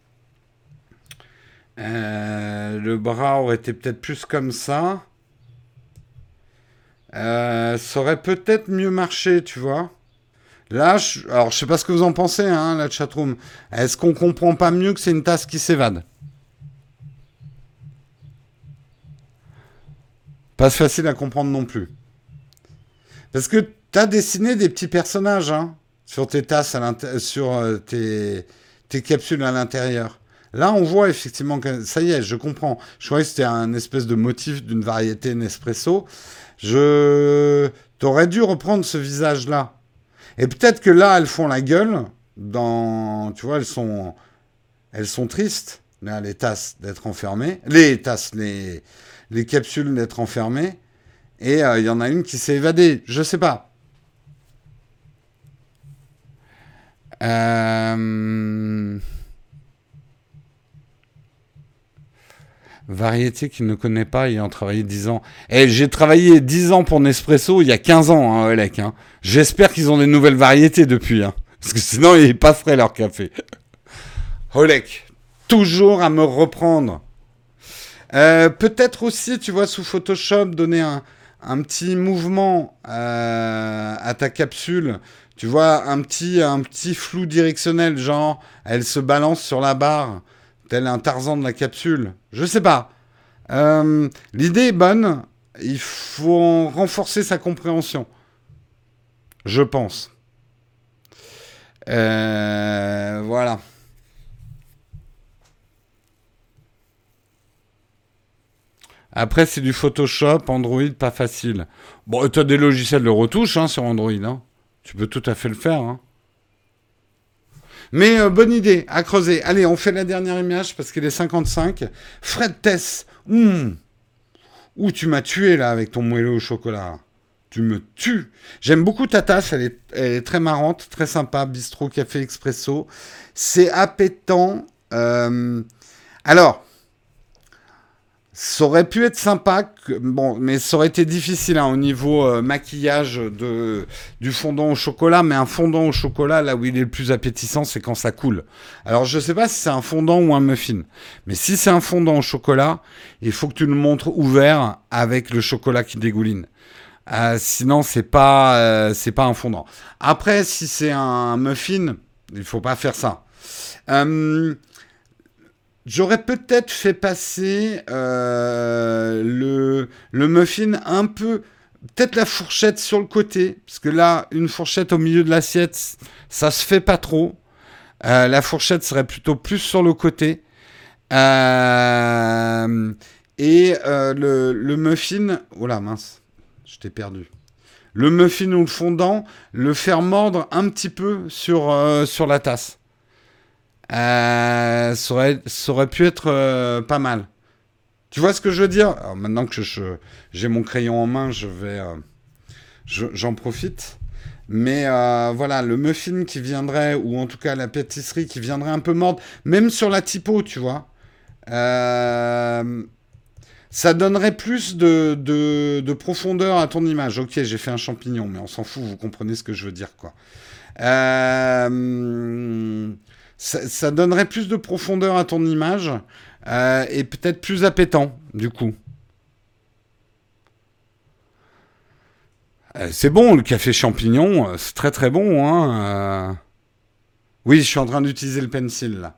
[1.76, 5.03] le bras aurait été peut-être plus comme ça.
[7.12, 9.90] ça aurait peut-être mieux marché, tu vois.
[10.70, 13.36] Là, je, alors je sais pas ce que vous en pensez, hein, la chatroom.
[13.72, 16.05] Est-ce qu'on comprend pas mieux que c'est une tasse qui s'évade?
[20.61, 21.88] Pas facile à comprendre non plus.
[23.32, 23.56] Parce que
[23.92, 28.44] tu as dessiné des petits personnages hein, sur tes tasses, à sur euh, tes,
[29.00, 30.20] capsules à l'intérieur.
[30.52, 32.78] Là, on voit effectivement que ça y est, je comprends.
[32.98, 36.04] Je croyais que c'était un espèce de motif d'une variété Nespresso.
[36.58, 39.72] Je t'aurais dû reprendre ce visage-là.
[40.36, 42.04] Et peut-être que là, elles font la gueule.
[42.36, 44.14] Dans, tu vois, elles sont,
[44.92, 45.80] elles sont tristes.
[46.02, 48.82] Les tasses d'être enfermées, les tasses, les,
[49.31, 50.78] les capsules d'être enfermées.
[51.39, 53.03] Et euh, il y en a une qui s'est évadée.
[53.07, 53.70] Je sais pas.
[57.22, 58.99] Euh...
[62.89, 65.22] Variété qu'il ne connaît pas ayant travaillé 10 ans.
[65.49, 68.81] Eh, j'ai travaillé 10 ans pour Nespresso il y a 15 ans, hein, Olek.
[68.81, 68.95] Hein.
[69.22, 71.22] J'espère qu'ils ont des nouvelles variétés depuis.
[71.22, 73.31] Hein, parce que sinon, ils passeraient leur café.
[74.55, 75.07] Olek,
[75.47, 77.01] toujours à me reprendre.
[78.14, 81.02] Euh, Peut-être aussi, tu vois, sous Photoshop, donner un,
[81.42, 85.00] un petit mouvement euh, à ta capsule.
[85.36, 90.22] Tu vois, un petit, un petit flou directionnel, genre, elle se balance sur la barre
[90.68, 92.14] tel un Tarzan de la capsule.
[92.32, 92.92] Je sais pas.
[93.50, 95.22] Euh, l'idée est bonne.
[95.62, 98.06] Il faut renforcer sa compréhension.
[99.44, 100.11] Je pense.
[101.86, 103.58] Voilà.
[109.12, 111.66] Après, c'est du Photoshop, Android, pas facile.
[112.06, 114.12] Bon, tu as des logiciels de retouche hein, sur Android.
[114.12, 114.42] Hein.
[114.82, 115.80] Tu peux tout à fait le faire.
[115.80, 116.00] Hein.
[117.92, 119.42] Mais euh, bonne idée à creuser.
[119.42, 121.84] Allez, on fait la dernière image parce qu'il est 55.
[122.22, 123.06] Fred Tess.
[123.26, 123.70] Mmh.
[124.76, 126.98] Ouh, tu m'as tué là avec ton moelleux au chocolat.
[127.50, 128.30] Tu me tues.
[128.61, 131.46] J'aime beaucoup ta tasse, elle est, très marrante, très sympa.
[131.46, 132.86] Bistrot, café, expresso.
[133.34, 134.66] C'est appétant.
[134.92, 135.62] Euh,
[136.22, 136.64] alors,
[138.43, 139.70] Ça aurait pu être sympa,
[140.01, 143.86] bon, mais ça aurait été difficile hein, au niveau euh, maquillage de,
[144.22, 145.22] du fondant au chocolat.
[145.22, 148.12] Mais un fondant au chocolat, là où il est le plus appétissant, c'est quand ça
[148.12, 148.45] coule.
[148.86, 150.84] Alors je sais pas si c'est un fondant ou un muffin,
[151.26, 152.80] mais si c'est un fondant au chocolat,
[153.20, 156.47] il faut que tu le montres ouvert avec le chocolat qui dégouline.
[157.12, 159.66] Euh, sinon, c'est pas, euh, c'est pas un fondant.
[160.01, 161.97] Après, si c'est un muffin,
[162.34, 163.22] il faut pas faire ça.
[163.91, 164.55] Euh,
[165.87, 171.43] J'aurais peut-être fait passer euh, le, muffin un peu,
[171.97, 175.97] peut-être la fourchette sur le côté, parce que là, une fourchette au milieu de l'assiette,
[176.28, 177.41] ça se fait pas trop.
[178.05, 180.43] Euh, la fourchette serait plutôt plus sur le côté.
[181.12, 182.93] Euh,
[183.39, 186.20] et le, muffin, oh là mince,
[186.66, 187.31] je t'ai perdu.
[187.95, 192.80] Le muffin ou le fondant, le faire mordre un petit peu sur la tasse.
[193.93, 197.26] Euh, ça, aurait, pu être euh, pas mal.
[198.11, 198.95] Tu vois ce que je veux dire?
[199.16, 199.62] Maintenant que
[200.32, 201.97] j'ai mon crayon en main, je vais, euh,
[202.86, 203.99] j'en profite.
[204.49, 204.84] Mais
[205.32, 208.93] voilà, le muffin qui viendrait, ou en tout cas la pâtisserie qui viendrait un peu
[208.95, 210.88] mordre, même sur la typo, tu vois.
[211.47, 212.64] ça
[213.95, 217.20] donnerait plus de, de, profondeur à ton image.
[217.20, 219.72] Ok, j'ai fait un champignon, mais on s'en fout, vous comprenez ce que je veux
[219.72, 220.12] dire, quoi.
[223.41, 225.91] Ça, donnerait plus de profondeur à ton image
[226.47, 228.74] euh, et peut-être plus appétant, du coup.
[232.76, 235.47] Euh, c'est bon, le café champignon, euh, c'est très très bon.
[235.47, 236.38] Hein
[237.47, 239.16] oui, je suis en train d'utiliser le pencil là.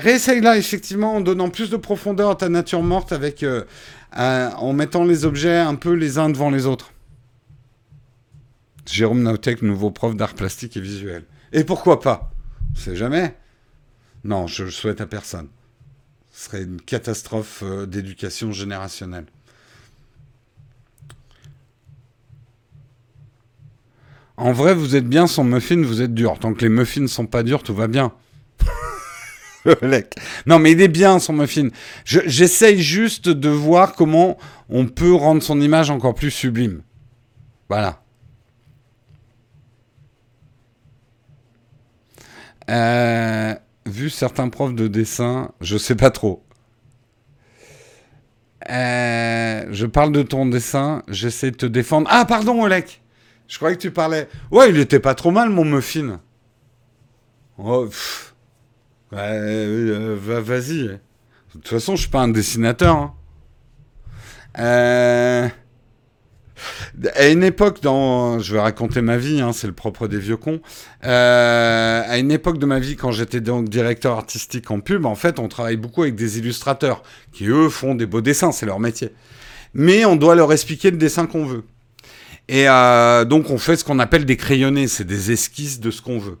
[0.00, 3.44] réessaye là, effectivement, en donnant plus de profondeur à ta nature morte avec,
[4.14, 6.92] en mettant les objets un peu les uns devant les autres.
[8.86, 11.24] Jérôme Nautek, nouveau prof d'art plastique et visuel.
[11.52, 12.32] Et pourquoi pas?
[12.72, 13.34] On sait jamais.
[14.24, 15.48] Non, je le souhaite à personne.
[16.32, 19.26] Ce serait une catastrophe euh, d'éducation générationnelle.
[24.38, 26.38] En vrai, vous êtes bien sans muffin, vous êtes dur.
[26.38, 28.12] Tant que les muffins sont pas durs, tout va bien.
[30.46, 31.68] non, mais il est bien son muffin.
[32.04, 34.38] J'essaye juste de voir comment
[34.68, 36.82] on peut rendre son image encore plus sublime.
[37.68, 38.01] Voilà.
[42.70, 43.54] Euh,
[43.86, 46.44] vu certains profs de dessin, je sais pas trop.
[48.70, 52.08] Euh, je parle de ton dessin, j'essaie de te défendre.
[52.10, 53.02] Ah, pardon, Olek
[53.48, 54.28] Je croyais que tu parlais.
[54.50, 56.20] Ouais, il était pas trop mal, mon muffin.
[57.58, 57.88] Oh,
[59.12, 60.88] euh, Vas-y.
[60.88, 60.98] De
[61.52, 62.96] toute façon, je suis pas un dessinateur.
[62.96, 63.14] Hein.
[64.58, 65.48] Euh.
[67.14, 70.36] À une époque, dans, je vais raconter ma vie, hein, c'est le propre des vieux
[70.36, 70.60] cons.
[71.04, 75.14] Euh, à une époque de ma vie, quand j'étais donc directeur artistique en pub, en
[75.14, 77.02] fait, on travaille beaucoup avec des illustrateurs
[77.32, 79.10] qui eux font des beaux dessins, c'est leur métier.
[79.74, 81.64] Mais on doit leur expliquer le dessin qu'on veut.
[82.48, 86.02] Et euh, donc on fait ce qu'on appelle des crayonnés, c'est des esquisses de ce
[86.02, 86.38] qu'on veut.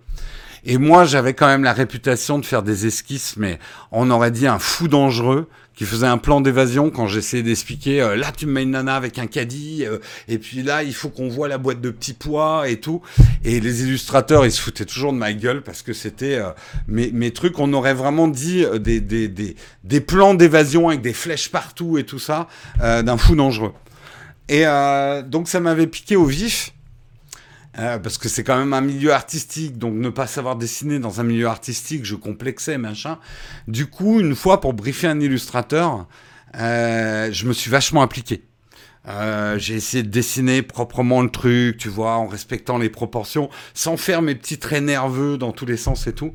[0.64, 3.58] Et moi, j'avais quand même la réputation de faire des esquisses, mais
[3.90, 8.14] on aurait dit un fou dangereux qui faisait un plan d'évasion quand j'essayais d'expliquer euh,
[8.14, 9.98] là tu me mets une nana avec un caddie euh,
[10.28, 13.00] et puis là il faut qu'on voit la boîte de petits pois et tout.
[13.44, 16.50] Et les illustrateurs ils se foutaient toujours de ma gueule parce que c'était euh,
[16.88, 17.58] mes, mes, trucs.
[17.58, 22.04] On aurait vraiment dit des, des, des, des plans d'évasion avec des flèches partout et
[22.04, 22.48] tout ça
[22.78, 23.72] d'un fou dangereux.
[24.48, 24.64] Et
[25.26, 26.72] donc ça m'avait piqué au vif
[27.78, 31.20] euh, parce que c'est quand même un milieu artistique, donc ne pas savoir dessiner dans
[31.20, 33.18] un milieu artistique, je complexais, machin.
[33.66, 36.06] Du coup, une fois, pour briefer un illustrateur,
[36.56, 38.42] euh, je me suis vachement appliqué.
[39.08, 43.96] Euh, j'ai essayé de dessiner proprement le truc, tu vois, en respectant les proportions, sans
[43.96, 46.34] faire mes petits traits nerveux dans tous les sens et tout.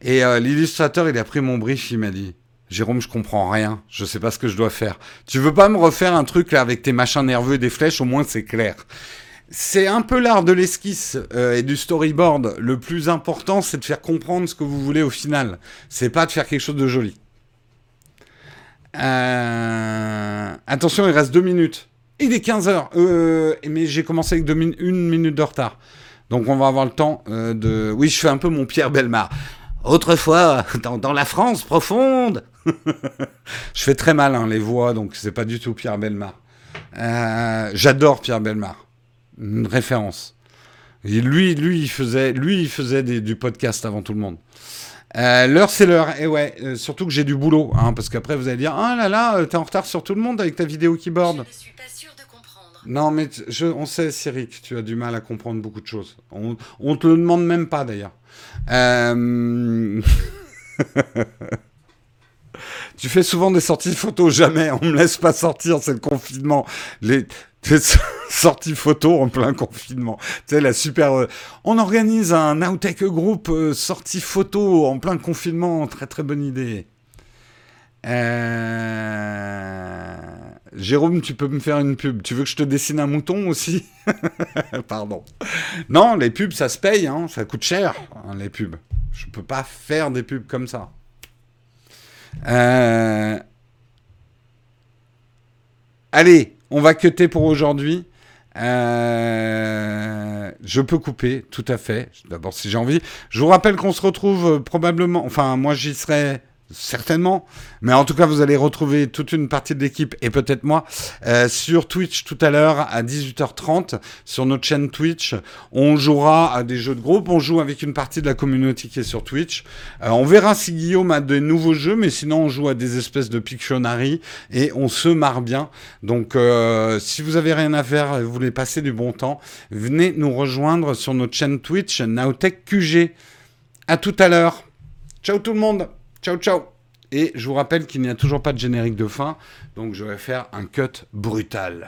[0.00, 2.34] Et l'illustrateur, il a pris mon brief, il m'a dit,
[2.68, 4.98] Jérôme, je comprends rien, je sais pas ce que je dois faire.
[5.26, 8.00] Tu veux pas me refaire un truc là avec tes machins nerveux et des flèches,
[8.00, 8.74] au moins c'est clair.
[9.48, 12.56] C'est un peu l'art de l'esquisse euh, et du storyboard.
[12.58, 15.58] Le plus important, c'est de faire comprendre ce que vous voulez au final.
[15.88, 17.16] C'est pas de faire quelque chose de joli.
[18.96, 21.88] Euh, attention, il reste deux minutes.
[22.18, 22.90] Il est 15 heures.
[22.96, 25.78] Euh, mais j'ai commencé avec une minute de retard.
[26.28, 27.94] Donc on va avoir le temps de...
[27.96, 29.30] Oui, je fais un peu mon Pierre Belmar.
[29.84, 32.42] Autrefois, dans, la France profonde.
[32.66, 36.34] je fais très mal hein, les voix, donc c'est pas du tout Pierre Belmar.
[37.74, 38.85] J'adore Pierre Belmar
[39.38, 40.36] une référence.
[41.04, 44.36] lui, lui, il faisait, lui, il faisait du podcast avant tout le monde.
[45.16, 46.20] Euh, l'heure, c'est l'heure.
[46.20, 48.96] Et ouais, euh, surtout que j'ai du boulot, hein, parce qu'après vous allez dire, ah
[48.96, 51.36] là là, euh, t'es en retard sur tout le monde avec ta vidéo keyboard.
[51.36, 52.82] Je ne suis pas sûr de comprendre.
[52.86, 56.16] Non, mais je, on sait, Cyril, tu as du mal à comprendre beaucoup de choses.
[56.30, 58.12] On, on te le demande même pas d'ailleurs.
[62.96, 64.70] Tu fais souvent des sorties photos, jamais.
[64.70, 66.66] On me laisse pas sortir, c'est le confinement.
[67.02, 67.26] Les
[68.30, 70.18] sorties photos en plein confinement.
[70.46, 71.12] Tu la super.
[71.12, 71.26] Euh,
[71.64, 75.86] on organise un Outtech Group euh, sortie photo en plein confinement.
[75.86, 76.86] Très très bonne idée.
[78.06, 78.96] Euh...
[80.74, 82.22] Jérôme, tu peux me faire une pub.
[82.22, 83.86] Tu veux que je te dessine un mouton aussi?
[84.88, 85.24] Pardon.
[85.88, 87.26] Non, les pubs, ça se paye, hein.
[87.28, 88.76] ça coûte cher, hein, les pubs.
[89.12, 90.90] Je ne peux pas faire des pubs comme ça.
[96.12, 98.04] Allez, on va cuter pour aujourd'hui.
[98.56, 102.10] Euh, je peux couper, tout à fait.
[102.28, 103.00] D'abord, si j'ai envie.
[103.28, 105.24] Je vous rappelle qu'on se retrouve euh, probablement.
[105.24, 106.40] Enfin, moi, j'y serai
[106.70, 107.46] certainement.
[107.80, 110.84] Mais en tout cas, vous allez retrouver toute une partie de l'équipe et peut-être moi
[111.26, 115.34] euh, sur Twitch tout à l'heure à 18h30 sur notre chaîne Twitch.
[115.72, 117.28] On jouera à des jeux de groupe.
[117.28, 119.64] On joue avec une partie de la communauté qui est sur Twitch.
[120.02, 122.98] Euh, on verra si Guillaume a des nouveaux jeux, mais sinon on joue à des
[122.98, 124.20] espèces de Pictionary
[124.52, 125.70] et on se marre bien.
[126.02, 129.40] Donc, euh, si vous avez rien à faire et vous voulez passer du bon temps,
[129.70, 133.12] venez nous rejoindre sur notre chaîne Twitch Nowtech QG.
[133.88, 134.64] À tout à l'heure.
[135.22, 135.95] Ciao tout le monde.
[136.26, 136.62] Ciao, ciao.
[137.12, 139.36] Et je vous rappelle qu'il n'y a toujours pas de générique de fin,
[139.76, 141.84] donc je vais faire un cut brutal.